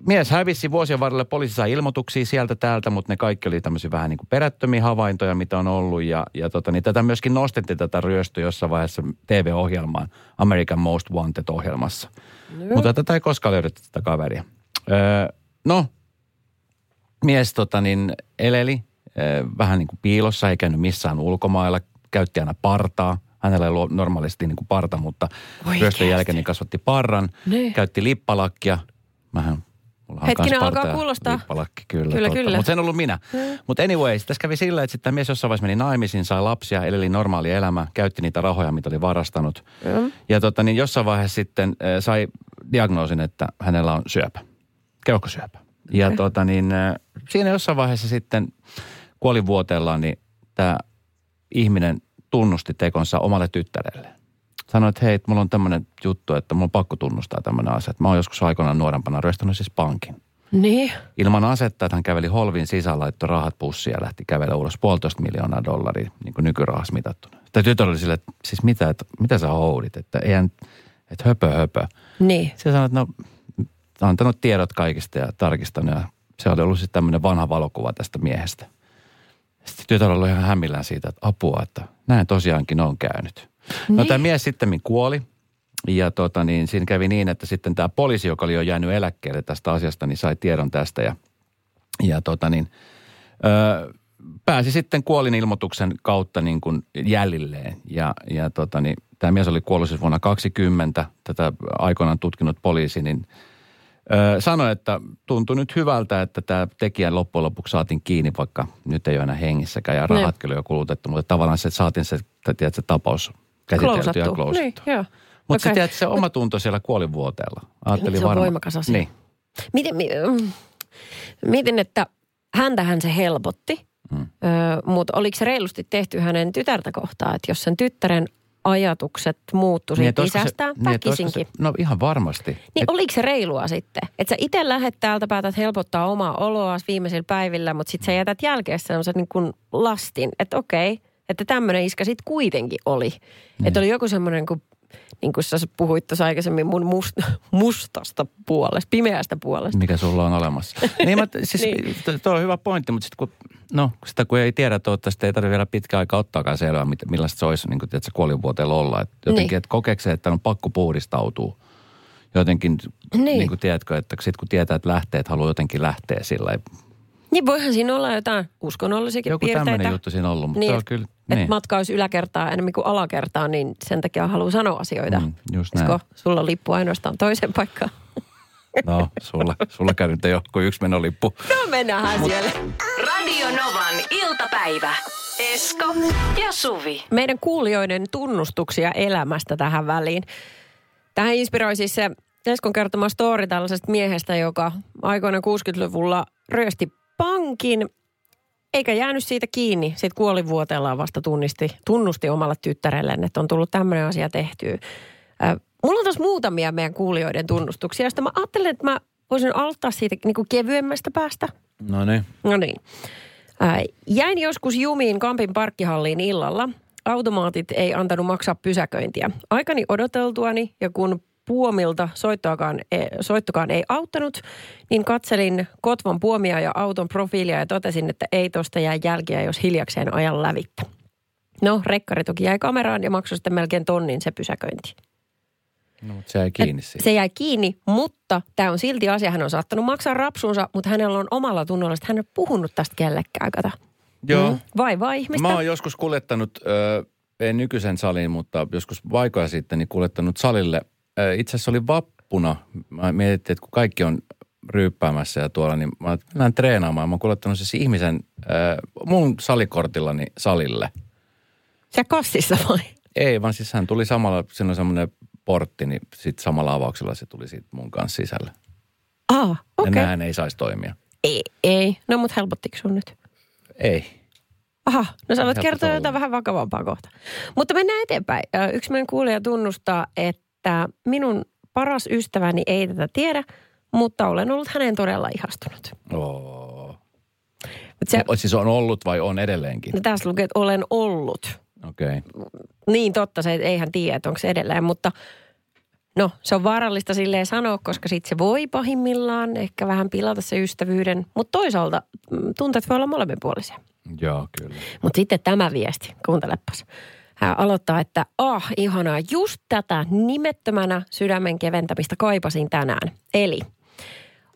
mies 0.08 0.30
hävisi 0.30 0.72
vuosien 0.72 1.00
varrella, 1.00 1.26
poliisi 1.26 1.54
sai 1.54 1.72
ilmoituksia 1.72 2.26
sieltä 2.26 2.56
täältä, 2.56 2.90
mutta 2.90 3.14
ne 3.14 3.18
kaikki 3.18 3.48
oli 3.48 3.62
tämmöisiä 3.62 3.92
vähän 3.92 4.10
niin 4.10 4.18
kuin 4.18 4.28
perättömiä 4.28 4.84
havaintoja, 4.84 5.36
mitä 5.36 5.60
on 5.60 5.68
ollut. 5.68 6.04
Ja, 6.04 6.26
ja 6.34 6.50
tota, 6.50 6.72
niin 6.72 6.84
tätä 6.84 7.04
myöskin 7.04 7.34
nostettiin 7.34 7.78
tätä 7.78 8.02
ryöstöä 8.02 8.44
jossain 8.44 8.70
vaiheessa 8.70 9.04
TV-ohjelmaan, 9.28 10.08
American 10.38 10.80
Most 10.80 11.10
Wanted-ohjelmassa. 11.12 12.10
Mutta 12.76 12.94
tätä 12.94 13.14
ei 13.14 13.20
koskaan 13.20 13.54
löydetty 13.54 13.82
tätä 13.82 14.02
kaveria. 14.02 14.44
Öö, 14.92 15.28
no, 15.66 15.86
mies 17.26 17.54
tota 17.54 17.82
niin, 17.82 18.14
eleli 18.40 18.84
öö, 19.18 19.44
vähän 19.58 19.80
niin 19.80 19.88
kuin 19.88 20.00
piilossa, 20.02 20.50
ei 20.50 20.58
käynyt 20.58 20.80
missään 20.80 21.20
ulkomailla, 21.20 21.80
käytti 22.12 22.40
aina 22.40 22.56
partaa. 22.62 23.18
Hänellä 23.40 23.66
ei 23.66 23.70
ollut 23.70 23.92
normaalisti 23.92 24.48
niin 24.48 24.56
kuin 24.56 24.68
parta, 24.68 24.98
mutta 24.98 25.28
Oikeasti? 25.60 25.82
ryöstön 25.82 26.10
jälkeen 26.10 26.36
niin 26.36 26.44
kasvatti 26.44 26.78
parran, 26.78 27.30
Niin. 27.46 27.74
käytti 27.74 28.04
lippalakkia. 28.04 28.78
Mähän, 29.32 29.64
mulla 30.10 30.26
Hetkinen, 30.26 30.64
alkaa 30.64 30.94
kuulostaa. 30.94 31.34
Lippalakki, 31.34 31.84
kyllä. 31.88 32.12
Kyllä, 32.12 32.28
totta. 32.28 32.44
kyllä. 32.44 32.58
Mutta 32.58 32.66
se 32.66 32.72
en 32.72 32.80
ollut 32.80 32.96
minä. 32.96 33.20
Mutta 33.68 33.84
anyways, 33.84 34.26
tässä 34.26 34.42
kävi 34.42 34.56
sillä, 34.56 34.84
että 34.84 34.92
sitten 34.92 35.14
mies 35.14 35.30
jossain 35.30 35.50
vaiheessa 35.50 35.68
meni 35.68 35.76
naimisiin, 35.76 36.26
sai 36.26 36.42
lapsia, 36.42 36.86
eleli 36.86 37.10
normaalia 37.10 37.58
elämää, 37.58 37.88
käytti 37.94 38.22
niitä 38.22 38.42
rahoja, 38.42 38.72
mitä 38.72 38.90
oli 38.90 39.02
varastanut. 39.02 39.66
Ja 40.30 40.40
tota, 40.40 40.64
niin 40.64 40.78
jossain 40.78 41.06
vaiheessa 41.06 41.36
sitten 41.36 41.70
äh, 41.70 41.88
sai 42.00 42.28
diagnoosin, 42.72 43.20
että 43.20 43.48
hänellä 43.62 43.94
on 43.94 44.02
syöpä, 44.08 44.40
keuhkosyöpä. 45.06 45.60
Ja 45.92 46.08
Okei. 46.08 46.18
tota, 46.18 46.46
niin, 46.46 46.72
äh, 46.72 46.96
siinä 47.30 47.50
jossain 47.50 47.76
vaiheessa 47.76 48.08
sitten 48.08 48.48
kuolivuoteellaan, 49.20 50.02
niin 50.02 50.20
tämä 50.56 50.78
ihminen 51.56 52.02
tunnusti 52.30 52.74
tekonsa 52.74 53.20
omalle 53.20 53.48
tyttärelle. 53.48 54.19
Sanoi, 54.72 54.90
että 54.90 55.06
hei, 55.06 55.14
että 55.14 55.32
mulla 55.32 55.42
on 55.42 55.50
tämmöinen 55.50 55.88
juttu, 56.04 56.34
että 56.34 56.56
mulla 56.56 56.64
on 56.64 56.72
pakko 56.72 56.96
tunnustaa 56.96 57.42
tämmöinen 57.42 57.74
asia. 57.74 57.92
Että 57.92 58.04
mä 58.04 58.08
oon 58.08 58.18
joskus 58.18 58.44
aikoinaan 58.44 58.78
nuorempana 58.78 59.22
ryöstänyt 59.22 59.58
siis 59.58 59.70
pankin. 59.70 60.22
Niin. 60.52 60.92
Ilman 61.18 61.44
asetta, 61.44 61.86
että 61.86 61.96
hän 61.96 62.04
käveli 62.04 62.28
holvin 62.28 62.68
sisään, 62.68 63.00
laittoi 63.00 63.30
rahat 63.30 63.56
pussiin 63.60 63.92
ja 63.92 64.02
lähti 64.02 64.24
kävellä 64.28 64.56
ulos 64.56 64.78
puolitoista 64.82 65.22
miljoonaa 65.22 65.64
dollaria, 65.64 66.12
niin 66.24 66.34
kuin 66.34 66.44
nykyrahassa 66.44 66.94
mitattuna. 66.94 67.38
Tämä 67.52 67.64
tytär 67.64 67.90
oli 67.90 67.98
silleen, 67.98 68.20
että 68.20 68.32
siis 68.46 68.64
mitä, 68.64 68.90
että, 68.90 69.06
mitä 69.20 69.38
sä 69.38 69.48
houdit, 69.48 69.98
että 69.98 70.20
eihän, 70.20 70.52
että 71.12 71.24
höpö 71.26 71.50
höpö. 71.50 71.88
Niin. 72.20 72.52
Se 72.56 72.72
sanoi, 72.72 72.86
että 72.86 73.00
no, 73.00 73.08
antanut 74.02 74.42
tiedot 74.42 74.74
kaikista 74.74 75.20
ja 75.20 75.28
tarkistanut 75.38 75.96
ja 75.96 76.02
se 76.40 76.50
oli 76.50 76.62
ollut 76.62 76.80
siis 76.80 76.92
tämmöinen 76.92 77.22
vanha 77.22 77.50
valokuva 77.50 77.94
tästä 77.94 78.20
miehestä. 78.20 78.66
Sitten 79.66 79.86
tytär 79.88 80.12
oli 80.12 80.30
ihan 80.30 80.44
hämmillään 80.44 80.84
siitä, 80.84 81.10
että 81.10 81.28
apua, 81.28 81.60
että 81.64 81.82
näin 82.08 82.28
tosiaankin 82.28 82.80
on 82.80 82.98
käynyt. 82.98 83.50
No 83.90 83.96
Niin. 83.96 84.08
tämä 84.08 84.18
mies 84.18 84.44
sitten 84.44 84.82
kuoli 84.84 85.22
ja 85.88 86.12
tota, 86.12 86.44
niin, 86.44 86.68
siinä 86.68 86.86
kävi 86.86 87.08
niin, 87.08 87.30
että 87.30 87.46
sitten 87.46 87.76
tämä 87.76 87.90
poliisi, 87.90 88.28
joka 88.28 88.46
oli 88.46 88.54
jo 88.54 88.62
jäänyt 88.62 88.92
eläkkeelle 88.92 89.42
tästä 89.42 89.72
asiasta, 89.72 90.08
niin 90.08 90.18
sai 90.18 90.36
tiedon 90.36 90.72
tästä 90.72 91.02
ja, 91.02 91.16
ja 92.04 92.22
tota 92.22 92.50
niin, 92.50 92.68
öö, 93.46 93.94
pääsi 94.46 94.72
sitten 94.72 95.04
kuolinilmoituksen 95.04 95.94
kautta 96.04 96.42
niin 96.42 96.62
kuin 96.62 96.82
jäljilleen. 97.06 97.78
Ja, 97.86 98.14
ja 98.32 98.50
tota, 98.50 98.82
niin, 98.82 98.96
tämä 99.20 99.32
mies 99.32 99.48
oli 99.48 99.62
kuollut 99.62 99.90
siis 99.90 100.02
vuonna 100.02 100.20
20, 100.20 101.06
tätä 101.24 101.54
aikoinaan 101.80 102.20
tutkinut 102.20 102.58
poliisi, 102.62 103.02
niin 103.02 103.28
ö, 104.12 104.42
sanoi, 104.42 104.72
että 104.72 105.02
tuntui 105.26 105.56
nyt 105.56 105.76
hyvältä, 105.76 106.22
että 106.22 106.42
tämä 106.42 106.68
tekijä 106.80 107.16
loppujen 107.16 107.44
lopuksi 107.44 107.72
saatiin 107.72 108.02
kiinni, 108.04 108.32
vaikka 108.38 108.68
nyt 108.86 109.08
ei 109.08 109.16
ole 109.16 109.24
enää 109.24 109.36
hengissäkään 109.36 109.98
ja 109.98 110.08
rahat 110.08 110.38
kyllä 110.38 110.56
jo 110.56 110.64
kulutettu, 110.64 111.10
mutta 111.10 111.24
tavallaan 111.24 111.58
se, 111.58 111.70
saatiin 111.70 112.06
se, 112.06 112.20
tiedät, 112.58 112.76
se 112.76 112.82
tapaus 112.82 113.32
käsitelty 113.70 114.20
ja 114.20 114.26
Klousattu. 114.26 114.36
klousattu. 114.36 114.62
Niin, 114.86 114.96
joo. 114.96 115.06
Mutta 115.48 115.70
okay. 115.72 115.88
se, 115.88 115.94
se 115.98 116.08
oma 116.08 116.30
tunto 116.30 116.60
siellä 116.60 116.80
kuolinvuoteella. 116.80 117.62
Ajattelin 117.86 118.20
Se 118.20 118.26
on 118.26 118.30
varmaan- 118.30 118.46
voimakas 118.46 118.78
asia. 118.78 118.94
Niin. 118.94 119.08
Mietin, 119.74 119.96
mi- 119.96 120.10
mm, 120.40 120.52
mietin, 121.46 121.80
että 121.80 122.06
häntähän 122.56 123.02
se 123.02 123.16
helpotti, 123.16 123.88
Mm. 124.12 124.20
öö, 124.44 124.50
mutta 124.86 125.18
oliko 125.18 125.38
se 125.38 125.46
reilusti 125.46 125.88
tehty 125.90 126.20
hänen 126.20 126.52
tytärtä 126.52 126.92
kohtaan, 126.92 127.36
että 127.36 127.52
jos 127.52 127.64
sen 127.64 127.78
tyttären 127.78 128.26
ajatukset 128.64 129.38
muuttu 129.54 129.96
siitä 129.96 130.10
että 130.10 130.22
olisiko 130.22 130.38
se- 130.40 130.42
isästään 130.44 130.76
niin, 130.76 130.86
väkisinkin. 130.86 131.46
Se, 131.46 131.52
no 131.60 131.74
ihan 131.78 132.00
varmasti. 132.00 132.52
Niin 132.52 132.84
Et- 132.84 132.90
oliko 132.90 133.14
se 133.14 133.22
reilua 133.22 133.68
sitten? 133.68 134.02
Että 134.20 134.30
sä 134.32 134.36
itse 134.40 134.68
lähdet 134.70 134.96
täältä, 135.00 135.28
päätät 135.28 135.58
helpottaa 135.58 136.08
omaa 136.12 136.38
oloa 136.38 136.78
viimeisillä 136.88 137.24
päivillä, 137.28 137.74
mutta 137.74 137.92
sitten 137.92 138.06
sä 138.06 138.12
jätät 138.12 138.42
jälkeen 138.42 138.80
semmoisen 138.80 139.14
niin 139.16 139.28
kuin 139.32 139.54
lastin, 139.72 140.30
että 140.40 140.58
okei, 140.58 141.00
että 141.30 141.46
tämmöinen 141.46 141.84
iskä 141.84 142.04
sitten 142.06 142.24
kuitenkin 142.26 142.80
oli. 142.86 143.10
Niin. 143.10 143.68
Että 143.68 143.80
oli 143.80 143.90
joku 143.90 144.08
semmoinen, 144.08 144.46
kun, 144.46 144.62
niin 145.22 145.34
kuin 145.34 145.44
sä 145.44 145.58
puhuit 145.78 146.08
tuossa 146.08 146.26
aikaisemmin 146.26 146.68
mun 146.68 146.86
must, 146.86 147.18
mustasta 147.52 148.26
puolesta, 148.46 148.88
pimeästä 148.90 149.38
puolesta. 149.42 149.78
mikä 149.78 149.98
sulla 149.98 150.26
on 150.26 150.34
olemassa. 150.34 150.78
niin, 151.06 151.20
mä, 151.20 151.28
siis, 151.44 151.64
Niin. 151.64 151.96
tuo 152.24 152.34
on 152.34 152.42
hyvä 152.42 152.58
pointti, 152.58 152.92
mutta 152.92 153.06
sitten 153.06 153.18
kun, 153.18 153.48
no, 153.74 153.92
sitä 154.06 154.26
kun 154.26 154.40
ei 154.40 154.52
tiedä, 154.52 154.80
toivottavasti 154.80 155.26
ei 155.26 155.34
tarvitse 155.34 155.50
vielä 155.52 155.66
pitkä 155.66 155.98
aika 156.00 156.18
ottaakaan 156.18 156.58
selvää, 156.58 156.86
mit- 156.86 157.12
millaista 157.12 157.40
se 157.40 157.46
olisi 157.46 157.68
niin 157.70 157.80
kuin, 157.80 157.90
tiedätkö, 157.90 158.12
kuolinvuoteella 158.14 158.76
olla. 158.76 159.02
Et 159.02 159.10
jotenkin, 159.26 159.50
Niin. 159.52 159.58
että 159.58 159.70
kokeeko 159.70 160.02
se, 160.02 160.12
että 160.12 160.32
on 160.32 160.40
pakko 160.40 160.70
puhdistautua. 160.70 161.58
Jotenkin, 162.36 162.78
Niin. 163.14 163.26
niin. 163.26 163.48
kuin 163.48 163.60
tiedätkö, 163.60 163.98
että 163.98 164.16
sit 164.22 164.38
kun 164.38 164.48
tietää, 164.48 164.76
että 164.76 164.90
lähtee, 164.90 165.20
että 165.20 165.30
haluaa 165.30 165.50
jotenkin 165.50 165.82
lähteä 165.82 166.20
sillä. 166.22 166.60
Niin 167.32 167.46
voihan 167.46 167.74
siinä 167.74 167.96
olla 167.96 168.14
jotain 168.14 168.50
uskonnollisikin 168.62 169.30
Joku 169.30 169.46
piirteitä. 169.46 169.66
tämmöinen 169.72 169.92
juttu 169.92 170.12
siinä 170.12 170.30
ollut, 170.30 170.48
mutta 170.50 170.60
Niin, 170.60 170.72
on 170.72 170.80
että 170.80 170.90
kyllä, 170.90 171.06
Että 171.06 171.36
niin. 171.36 171.50
matka 171.50 171.78
olisi 171.78 171.94
yläkertaa 171.94 172.52
enemmän 172.52 172.74
kuin 172.74 172.86
alakertaa, 172.86 173.48
niin 173.48 173.76
sen 173.86 174.02
takia 174.02 174.28
haluaa 174.28 174.52
sanoa 174.52 174.80
asioita. 174.80 175.20
Mm, 175.20 175.34
just 175.54 175.76
näin. 175.76 175.92
Olisiko 175.92 176.08
sulla 176.16 176.46
lippu 176.46 176.72
ainoastaan 176.72 177.18
toiseen 177.18 177.54
paikkaan? 177.54 177.92
No, 178.86 179.08
sulla, 179.22 179.56
sulla 179.70 179.94
käy 179.94 180.08
nyt 180.08 180.20
jo 180.24 180.42
kuin 180.54 180.66
yksi 180.66 180.82
menolippu. 180.82 181.34
No 181.50 181.56
mennään 181.70 182.24
siellä. 182.26 182.52
Radio 183.08 183.48
Novan 183.48 183.96
iltapäivä. 184.12 184.96
Esko 185.54 185.86
ja 186.46 186.52
Suvi. 186.52 187.04
Meidän 187.12 187.38
kuulijoiden 187.42 188.04
tunnustuksia 188.12 188.92
elämästä 188.92 189.58
tähän 189.58 189.88
väliin. 189.88 190.24
Tähän 191.16 191.34
inspiroi 191.34 191.76
siis 191.76 191.96
se 191.96 192.10
Eskon 192.46 192.74
kertoma 192.74 193.10
story 193.10 193.48
tällaisesta 193.48 193.92
miehestä, 193.92 194.36
joka 194.36 194.72
aikoina 195.02 195.38
60-luvulla 195.38 196.26
ryösti 196.50 196.94
pankin, 197.20 197.90
eikä 198.74 198.94
jäänyt 198.94 199.24
siitä 199.24 199.48
kiinni. 199.52 199.90
Sitten 199.90 200.16
kuolivuoteellaan 200.16 200.98
vasta 200.98 201.22
tunnisti, 201.22 201.70
tunnusti 201.86 202.30
omalle 202.30 202.56
tyttärelleen, 202.62 203.24
että 203.24 203.40
on 203.40 203.48
tullut 203.48 203.72
tämmöinen 203.72 204.06
asia 204.06 204.30
tehtyä. 204.30 204.78
Mulla 205.84 206.00
on 206.00 206.06
tuossa 206.06 206.24
muutamia 206.24 206.72
meidän 206.72 206.94
kuulijoiden 206.94 207.48
tunnustuksia, 207.48 208.04
joista 208.04 208.22
mä 208.22 208.30
ajattelen, 208.36 208.70
että 208.70 208.84
mä 208.84 209.00
voisin 209.32 209.56
aloittaa 209.56 209.92
siitä 209.92 210.16
niin 210.26 210.34
kuin 210.34 210.48
kevyemmästä 210.50 211.12
päästä. 211.12 211.48
No 211.90 212.06
niin. 212.06 212.26
No 212.44 212.58
niin. 212.58 212.76
Jäin 214.08 214.38
joskus 214.38 214.76
jumiin 214.76 215.20
Kampin 215.20 215.54
parkkihalliin 215.54 216.20
illalla. 216.20 216.70
Automaatit 217.06 217.72
ei 217.72 217.94
antanut 217.94 218.26
maksaa 218.26 218.56
pysäköintiä. 218.56 219.32
Aikani 219.50 219.86
odoteltuani 219.90 220.76
ja 220.82 220.90
kun 220.90 221.22
puomilta 221.50 222.10
soittoakaan, 222.14 222.80
e- 222.92 223.08
soittokaan 223.22 223.72
ei 223.72 223.84
auttanut, 223.90 224.42
niin 224.90 225.06
katselin 225.06 225.68
Kotvon 225.82 226.20
puomia 226.20 226.60
ja 226.60 226.72
auton 226.76 227.08
profiilia 227.08 227.60
ja 227.60 227.66
totesin, 227.66 228.10
että 228.10 228.26
ei 228.32 228.50
tosta 228.50 228.80
jää 228.80 228.98
jälkiä, 229.04 229.44
jos 229.44 229.64
hiljakseen 229.64 230.14
ajan 230.14 230.42
lävittä. 230.42 230.84
No, 231.62 231.82
rekkari 231.86 232.24
toki 232.24 232.44
jäi 232.44 232.60
kameraan 232.60 233.04
ja 233.04 233.10
maksoi 233.10 233.38
sitten 233.38 233.54
melkein 233.54 233.86
tonnin 233.86 234.22
se 234.22 234.32
pysäköinti. 234.32 234.96
No, 236.02 236.14
mutta 236.14 236.32
se 236.32 236.40
jäi 236.40 236.52
kiinni 236.52 236.82
siitä. 236.82 237.04
Se 237.04 237.14
jäi 237.14 237.30
kiinni, 237.30 237.78
mutta 237.86 238.42
tämä 238.56 238.72
on 238.72 238.80
silti 238.80 239.10
asia. 239.10 239.32
Hän 239.32 239.44
on 239.44 239.50
saattanut 239.50 239.86
maksaa 239.86 240.14
rapsunsa, 240.14 240.70
mutta 240.74 240.90
hänellä 240.90 241.20
on 241.20 241.28
omalla 241.32 241.66
tunnolla, 241.66 241.94
että 241.94 242.06
hän 242.08 242.18
ole 242.18 242.26
puhunut 242.34 242.72
tästä 242.76 242.96
kellekään, 242.96 243.52
kato. 243.52 243.70
Joo. 244.28 244.52
Mm. 244.52 244.60
Vai 244.78 245.00
vai 245.00 245.22
ihmistä? 245.22 245.48
Mä 245.48 245.54
oon 245.54 245.66
joskus 245.66 245.96
kuljettanut, 245.96 246.52
ö, 246.68 247.06
ei 247.40 247.54
nykyisen 247.54 247.98
salin, 247.98 248.32
mutta 248.32 248.68
joskus 248.72 249.02
vaikoja 249.12 249.48
sitten, 249.48 249.80
niin 249.80 249.88
kuljettanut 249.88 250.38
salille. 250.38 250.82
Itse 251.38 251.58
asiassa 251.58 251.72
oli 251.72 251.88
vappuna. 251.88 252.56
Mä 252.90 253.12
mietin, 253.12 253.52
että 253.52 253.62
kun 253.62 253.70
kaikki 253.72 254.04
on 254.04 254.18
ryyppäämässä 254.70 255.40
ja 255.40 255.50
tuolla, 255.50 255.76
niin 255.76 255.90
mä 256.00 256.18
lähden 256.36 256.54
treenaamaan. 256.54 257.10
Mä 257.10 257.14
oon 257.14 257.20
kuljettanut 257.20 257.58
siis 257.58 257.74
ihmisen 257.74 258.20
ö, 258.46 258.50
mun 259.06 259.36
salikortillani 259.40 260.26
salille. 260.38 260.92
Se 261.90 262.04
kassissa 262.04 262.58
vai? 262.70 262.80
Ei, 263.16 263.42
vaan 263.42 263.54
siis 263.54 263.74
hän 263.74 263.88
tuli 263.88 264.06
samalla, 264.06 264.44
siinä 264.52 264.70
on 264.70 264.76
semmoinen 264.76 265.08
portti, 265.46 265.86
niin 265.86 266.02
sitten 266.16 266.44
samalla 266.44 266.74
avauksella 266.74 267.16
se 267.16 267.26
tuli 267.26 267.48
siitä 267.48 267.68
mun 267.72 267.92
kanssa 267.92 268.16
sisälle. 268.16 268.52
Ah, 269.34 269.50
Okay. 269.50 269.56
okei. 269.78 269.86
Ja 269.86 269.90
Okay. 269.92 270.06
näin 270.06 270.22
ei 270.22 270.34
saisi 270.34 270.58
toimia. 270.58 270.96
Ei, 271.24 271.42
ei. 271.64 271.98
No 272.08 272.18
mut 272.18 272.36
helpottiko 272.36 272.78
sun 272.78 272.96
nyt? 272.96 273.14
Ei. 273.76 274.06
Aha, 274.86 275.06
no 275.30 275.36
sä 275.36 275.46
voit 275.46 275.60
kertoa 275.60 275.90
jotain 275.90 276.14
vähän 276.14 276.32
vakavampaa 276.32 276.84
kohta. 276.84 277.10
Mutta 277.56 277.74
mennään 277.74 278.00
eteenpäin. 278.04 278.44
Yksi 278.74 278.92
meidän 278.92 279.08
kuulija 279.08 279.42
tunnustaa, 279.42 280.08
että 280.18 280.42
minun 281.06 281.46
paras 281.74 282.08
ystäväni 282.12 282.64
ei 282.68 282.88
tätä 282.88 283.08
tiedä, 283.14 283.44
mutta 283.92 284.28
olen 284.28 284.52
ollut 284.52 284.68
hänen 284.68 284.96
todella 284.96 285.30
ihastunut. 285.38 285.92
Oo. 286.14 286.96
Mut 288.00 288.10
se, 288.10 288.24
O, 288.28 288.36
siis 288.36 288.54
on 288.54 288.68
ollut 288.68 289.06
vai 289.06 289.20
on 289.20 289.40
edelleenkin? 289.40 289.94
no 289.94 290.00
tässä 290.04 290.30
lukee, 290.30 290.44
että 290.44 290.60
olen 290.60 290.84
ollut. 290.90 291.60
Okei. 291.90 292.18
Okay. 292.36 292.46
Niin 292.88 293.14
totta, 293.14 293.42
se 293.42 293.54
ei 293.54 293.78
hän 293.78 293.92
tiedä, 293.92 294.16
että 294.16 294.30
onko 294.30 294.40
se 294.40 294.50
edelleen, 294.50 294.84
mutta 294.84 295.12
no 296.16 296.32
se 296.42 296.56
on 296.56 296.64
vaarallista 296.64 297.14
silleen 297.14 297.46
sanoa, 297.46 297.80
koska 297.84 298.10
sitten 298.10 298.30
se 298.30 298.38
voi 298.38 298.68
pahimmillaan 298.68 299.58
ehkä 299.58 299.88
vähän 299.88 300.10
pilata 300.10 300.42
se 300.42 300.60
ystävyyden, 300.60 301.26
mutta 301.36 301.58
toisaalta 301.58 302.02
mm, 302.32 302.54
tunteet 302.58 302.90
voi 302.90 302.96
olla 302.96 303.08
molemminpuolisia. 303.08 303.80
Joo, 304.22 304.48
kyllä. 304.60 304.76
Mutta 305.02 305.18
sitten 305.18 305.40
tämä 305.44 305.72
viesti, 305.74 306.16
kuuntelepas. 306.26 306.86
Hän 307.40 307.60
aloittaa, 307.60 308.00
että 308.00 308.26
ah, 308.38 308.68
ihanaa, 308.78 309.20
just 309.32 309.62
tätä 309.70 310.06
nimettömänä 310.10 311.02
sydämen 311.12 311.60
keventämistä 311.60 312.16
kaipasin 312.18 312.70
tänään. 312.70 313.12
Eli 313.34 313.60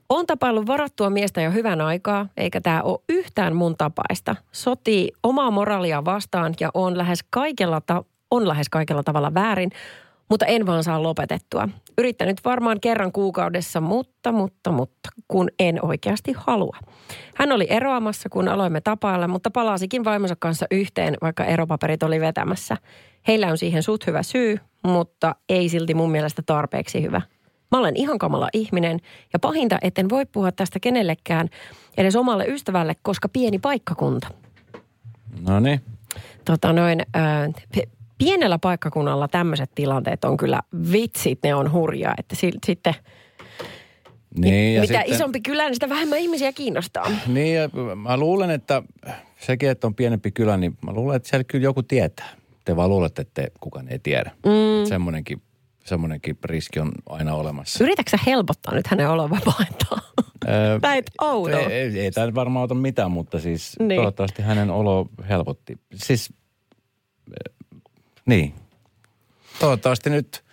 on 0.09 0.25
tapaillut 0.25 0.67
varattua 0.67 1.09
miestä 1.09 1.41
jo 1.41 1.51
hyvän 1.51 1.81
aikaa, 1.81 2.27
eikä 2.37 2.61
tämä 2.61 2.81
ole 2.81 2.99
yhtään 3.09 3.55
mun 3.55 3.77
tapaista. 3.77 4.35
Sotii 4.51 5.11
omaa 5.23 5.51
moraalia 5.51 6.05
vastaan 6.05 6.53
ja 6.59 6.69
on 6.73 6.97
lähes 6.97 7.19
kaikella, 7.29 7.81
ta- 7.81 8.03
on 8.31 8.47
lähes 8.47 8.69
kaikella 8.69 9.03
tavalla 9.03 9.33
väärin, 9.33 9.71
mutta 10.29 10.45
en 10.45 10.65
vaan 10.65 10.83
saa 10.83 11.03
lopetettua. 11.03 11.69
Yrittänyt 11.97 12.37
varmaan 12.45 12.79
kerran 12.79 13.11
kuukaudessa, 13.11 13.81
mutta, 13.81 14.31
mutta, 14.31 14.71
mutta, 14.71 15.09
kun 15.27 15.49
en 15.59 15.85
oikeasti 15.85 16.33
halua. 16.37 16.77
Hän 17.35 17.51
oli 17.51 17.67
eroamassa, 17.69 18.29
kun 18.29 18.47
aloimme 18.47 18.81
tapailla, 18.81 19.27
mutta 19.27 19.51
palasikin 19.51 20.03
vaimonsa 20.03 20.35
kanssa 20.39 20.65
yhteen, 20.71 21.17
vaikka 21.21 21.45
eropaperit 21.45 22.03
oli 22.03 22.19
vetämässä. 22.21 22.77
Heillä 23.27 23.47
on 23.47 23.57
siihen 23.57 23.83
suht 23.83 24.07
hyvä 24.07 24.23
syy, 24.23 24.57
mutta 24.83 25.35
ei 25.49 25.69
silti 25.69 25.93
mun 25.93 26.11
mielestä 26.11 26.41
tarpeeksi 26.45 27.01
hyvä. 27.01 27.21
Mä 27.71 27.79
olen 27.79 27.95
ihan 27.95 28.19
kamala 28.19 28.49
ihminen 28.53 28.99
ja 29.33 29.39
pahinta, 29.39 29.77
etten 29.81 30.09
voi 30.09 30.25
puhua 30.25 30.51
tästä 30.51 30.79
kenellekään, 30.79 31.49
edes 31.97 32.15
omalle 32.15 32.45
ystävälle, 32.45 32.95
koska 33.01 33.29
pieni 33.29 33.59
paikkakunta. 33.59 34.27
No 35.47 35.59
niin. 35.59 35.81
Tota 36.45 36.73
noin, 36.73 36.99
p- 37.75 37.89
pienellä 38.17 38.59
paikkakunnalla 38.59 39.27
tämmöiset 39.27 39.71
tilanteet 39.75 40.23
on 40.25 40.37
kyllä 40.37 40.61
vitsit, 40.91 41.39
ne 41.43 41.55
on 41.55 41.71
hurjaa. 41.71 42.13
Että 42.17 42.35
si- 42.35 42.51
sitten 42.65 42.93
Niin, 44.37 44.75
ja 44.75 44.81
mitä 44.81 44.93
sitten, 44.99 45.15
isompi 45.15 45.41
kylä, 45.41 45.63
niin 45.65 45.73
sitä 45.75 45.89
vähemmän 45.89 46.19
ihmisiä 46.19 46.51
kiinnostaa. 46.53 47.07
Niin, 47.27 47.55
ja 47.55 47.69
mä 47.95 48.17
luulen, 48.17 48.49
että 48.49 48.83
sekin, 49.39 49.69
että 49.69 49.87
on 49.87 49.95
pienempi 49.95 50.31
kylä, 50.31 50.57
niin 50.57 50.77
mä 50.85 50.91
luulen, 50.93 51.15
että 51.15 51.29
siellä 51.29 51.43
kyllä 51.43 51.63
joku 51.63 51.83
tietää. 51.83 52.29
Te 52.65 52.75
vaan 52.75 52.89
luulette, 52.89 53.21
että 53.21 53.41
te, 53.41 53.51
kukaan 53.59 53.87
ei 53.87 53.99
tiedä. 53.99 54.31
Mm. 54.45 54.89
Semmoinenkin, 54.89 55.41
semmoinenkin 55.85 56.37
riski 56.45 56.79
on 56.79 56.91
aina 57.09 57.33
olemassa. 57.35 57.83
Yritätkö 57.83 58.09
sä 58.11 58.19
helpottaa 58.25 58.73
nyt 58.73 58.87
hänen 58.87 59.09
olovapaintaan? 59.09 60.01
Öö, 60.47 60.79
Näet 60.81 61.11
outo. 61.21 61.57
ei, 61.57 61.65
ei, 61.65 61.99
ei 61.99 62.11
tämä 62.11 62.35
varmaan 62.35 62.61
auta 62.61 62.75
mitään, 62.75 63.11
mutta 63.11 63.39
siis 63.39 63.75
Niin. 63.79 63.95
toivottavasti 63.97 64.41
hänen 64.41 64.69
olo 64.69 65.09
helpotti. 65.29 65.77
Siis, 65.95 66.33
niin. 68.25 68.53
Toivottavasti 69.59 70.09
nyt, 70.09 70.43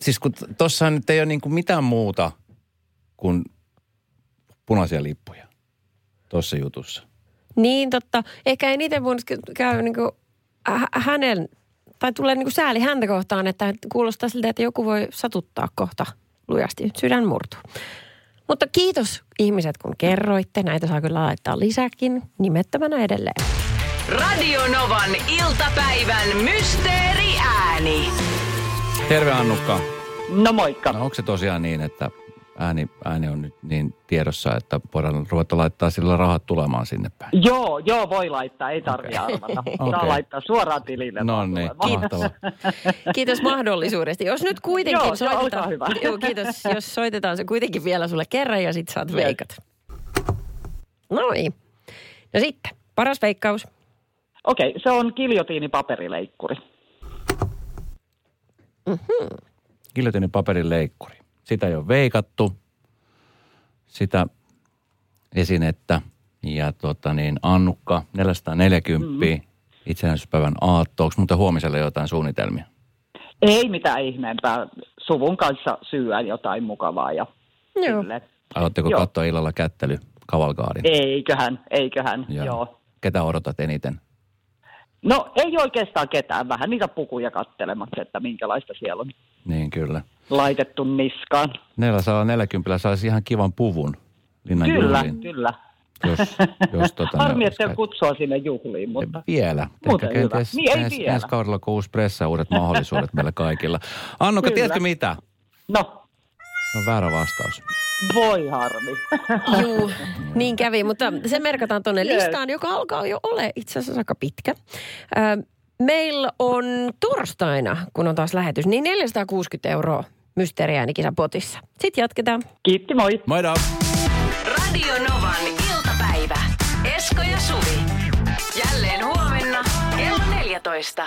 siis 0.00 0.18
kun 0.18 0.32
tuossa 0.58 0.90
nyt 0.90 1.10
ei 1.10 1.20
ole 1.20 1.26
niin 1.26 1.40
kuin 1.40 1.54
mitään 1.54 1.84
muuta 1.84 2.32
kuin 3.16 3.44
punaisia 4.66 5.02
lippuja 5.02 5.46
tuossa 6.28 6.56
jutussa. 6.56 7.02
Niin 7.56 7.90
totta. 7.90 8.22
Ehkä 8.46 8.70
ei 8.70 8.76
niiden 8.76 9.04
voinut 9.04 9.22
käy 9.56 9.82
niin 9.82 9.94
kuin 9.94 10.10
hänen, 10.92 11.48
tai 11.98 12.12
tulee 12.12 12.34
niin 12.34 12.44
kuin 12.44 12.52
sääli 12.52 12.80
häntä 12.80 13.06
kohtaan, 13.06 13.46
että 13.46 13.74
kuulostaa 13.92 14.28
siltä, 14.28 14.48
että 14.48 14.62
joku 14.62 14.84
voi 14.84 15.08
satuttaa 15.10 15.68
kohta 15.74 16.06
lujasti. 16.48 16.90
Sydän 16.96 17.26
murtuu. 17.26 17.60
Mutta 18.48 18.66
kiitos 18.72 19.22
ihmiset, 19.38 19.78
kun 19.78 19.94
kerroitte. 19.98 20.62
Näitä 20.62 20.86
saa 20.86 21.00
kyllä 21.00 21.22
laittaa 21.22 21.58
lisäkin 21.58 22.22
nimettömänä 22.38 22.96
edelleen. 22.96 23.55
Radio 24.08 24.60
Novan 24.60 25.10
iltapäivän 25.28 26.36
mysteeriääni. 26.36 28.10
Terve 29.08 29.32
Annukka. 29.32 29.80
No 30.30 30.52
moikka. 30.52 30.92
No 30.92 31.02
onko 31.02 31.14
se 31.14 31.22
tosiaan 31.22 31.62
niin, 31.62 31.80
että 31.80 32.10
ääni, 32.58 32.90
ääni 33.04 33.28
on 33.28 33.42
nyt 33.42 33.54
niin 33.62 33.94
tiedossa, 34.06 34.56
että 34.56 34.80
voidaan 34.94 35.26
ruveta 35.30 35.56
laittaa 35.56 35.90
sillä 35.90 36.16
rahat 36.16 36.46
tulemaan 36.46 36.86
sinne 36.86 37.10
päin? 37.18 37.30
Joo, 37.32 37.78
joo, 37.78 38.10
voi 38.10 38.28
laittaa, 38.28 38.70
ei 38.70 38.82
tarvitse 38.82 39.20
okay. 39.20 39.34
arvata. 39.34 39.62
Saa 39.78 39.86
Okei. 39.86 40.08
laittaa 40.08 40.40
suoraan 40.46 40.82
tilille. 40.82 41.24
No 41.24 41.46
niin, 41.46 41.70
mahtavaa. 41.76 42.30
Kiitos 43.14 43.42
mahdollisuudesta. 43.42 44.24
Jos 44.24 44.42
nyt 44.42 44.60
kuitenkin 44.60 44.98
Joo, 44.98 45.06
joo, 45.06 45.16
soitetaan. 45.16 45.68
hyvä. 45.68 45.86
Joo, 46.02 46.18
kiitos. 46.18 46.46
Jos 46.74 46.94
soitetaan 46.94 47.36
se 47.36 47.44
kuitenkin 47.44 47.84
vielä 47.84 48.08
sulle 48.08 48.24
kerran 48.30 48.62
ja 48.62 48.72
sit 48.72 48.88
saat 48.88 49.12
veikat. 49.14 49.48
No 51.10 51.30
niin. 51.30 51.54
No 52.34 52.40
sitten, 52.40 52.72
paras 52.94 53.22
veikkaus. 53.22 53.75
Okei, 54.46 54.74
se 54.82 54.90
on 54.90 55.14
kiljotiinipaperileikkuri. 55.14 56.56
Giljotinin 59.94 60.30
paperin 60.30 60.70
leikkuri. 60.70 61.18
Sitä 61.44 61.66
ei 61.66 61.74
ole 61.74 61.88
veikattu. 61.88 62.52
Sitä 63.86 64.26
esinettä. 65.36 66.00
Ja 66.42 66.72
tota 66.72 67.14
niin, 67.14 67.36
Annukka, 67.42 68.02
440 68.16 69.26
mm. 69.26 69.40
itsenäisyyspäivän 69.86 70.54
aatto. 70.60 71.04
Onko 71.04 71.14
muuten 71.16 71.36
huomiselle 71.36 71.78
jotain 71.78 72.08
suunnitelmia? 72.08 72.64
Ei 73.42 73.68
mitään 73.68 74.02
ihmeempää. 74.04 74.66
Suvun 75.00 75.36
kanssa 75.36 75.78
syyä 75.90 76.20
jotain 76.20 76.64
mukavaa 76.64 77.12
ja 77.12 77.26
Joo. 77.76 78.00
sille. 78.00 78.22
Aloitteko 78.54 78.90
katsoa 78.90 79.24
illalla 79.24 79.52
kättely 79.52 79.98
kavalkaadin? 80.26 80.82
Eiköhän, 80.84 81.64
eiköhän, 81.70 82.26
joo. 82.28 82.46
joo. 82.46 82.80
Ketä 83.00 83.22
odotat 83.22 83.60
eniten? 83.60 84.00
No 85.06 85.28
ei 85.36 85.56
oikeastaan 85.58 86.08
ketään, 86.08 86.48
vähän 86.48 86.70
niitä 86.70 86.88
pukuja 86.88 87.30
kattelemassa, 87.30 88.02
että 88.02 88.20
minkälaista 88.20 88.72
siellä 88.78 89.00
on 89.00 89.10
Niin 89.44 89.70
kyllä. 89.70 90.02
laitettu 90.30 90.84
niskaan. 90.84 91.52
440 91.76 92.78
saisi 92.78 93.06
ihan 93.06 93.22
kivan 93.24 93.52
puvun 93.52 93.96
linnan 94.44 94.70
Kyllä, 94.70 94.98
juhliin. 94.98 95.20
kyllä. 95.20 95.52
Jos, 96.04 96.18
jos 96.72 96.92
tota, 96.92 97.18
Harmi, 97.18 97.44
että 97.44 97.64
olisi- 97.64 97.76
kutsua 97.76 98.14
sinne 98.18 98.36
juhliin, 98.36 98.90
mutta 98.90 99.22
Vielä. 99.26 99.68
Ehkä 99.90 100.08
kenties. 100.08 100.54
Niin, 100.54 100.78
ei 100.78 100.84
ensi, 100.84 100.98
vielä. 100.98 101.14
ensi 101.14 101.26
kaudella, 101.26 101.58
kun 101.58 101.74
uusi 101.74 101.90
pressa, 101.90 102.28
uudet 102.28 102.50
mahdollisuudet 102.50 103.12
meillä 103.14 103.32
kaikilla. 103.32 103.80
Annukka, 104.20 104.48
Kyllä. 104.50 104.54
tiedätkö 104.54 104.80
mitä? 104.80 105.16
no, 105.68 106.02
Se 106.72 106.78
on 106.78 106.86
väärä 106.86 107.06
vastaus. 107.12 107.62
Voi 108.14 108.48
harmi. 108.48 108.90
Juu, 109.62 109.90
niin 110.34 110.56
kävi, 110.56 110.84
mutta 110.84 111.12
se 111.26 111.38
merkataan 111.38 111.82
tuonne 111.82 112.02
Yes. 112.02 112.22
listaan, 112.24 112.50
joka 112.50 112.68
alkaa 112.68 113.06
jo 113.06 113.20
ole 113.22 113.52
itse 113.56 113.78
asiassa 113.78 114.00
aika 114.00 114.14
pitkä. 114.14 114.54
Meillä 115.82 116.30
on 116.38 116.64
torstaina, 117.00 117.76
kun 117.92 118.08
on 118.08 118.14
taas 118.14 118.34
lähetys, 118.34 118.66
niin 118.66 118.84
460 118.84 119.68
euroa 119.68 120.04
mysteeriäänikisa 120.36 121.12
potissa. 121.16 121.58
Sitten 121.80 122.02
jatketaan. 122.02 122.42
Kiitti, 122.62 122.94
moi. 122.94 123.22
Moida! 123.26 123.54
Radio 124.46 124.94
Novan 125.08 125.36
iltapäivä. 125.76 126.38
Esko 126.96 127.22
ja 127.30 127.40
Suvi. 127.40 127.78
Jälleen 128.64 129.04
huomenna 129.06 129.64
kello 129.96 130.18
14. 130.30 131.06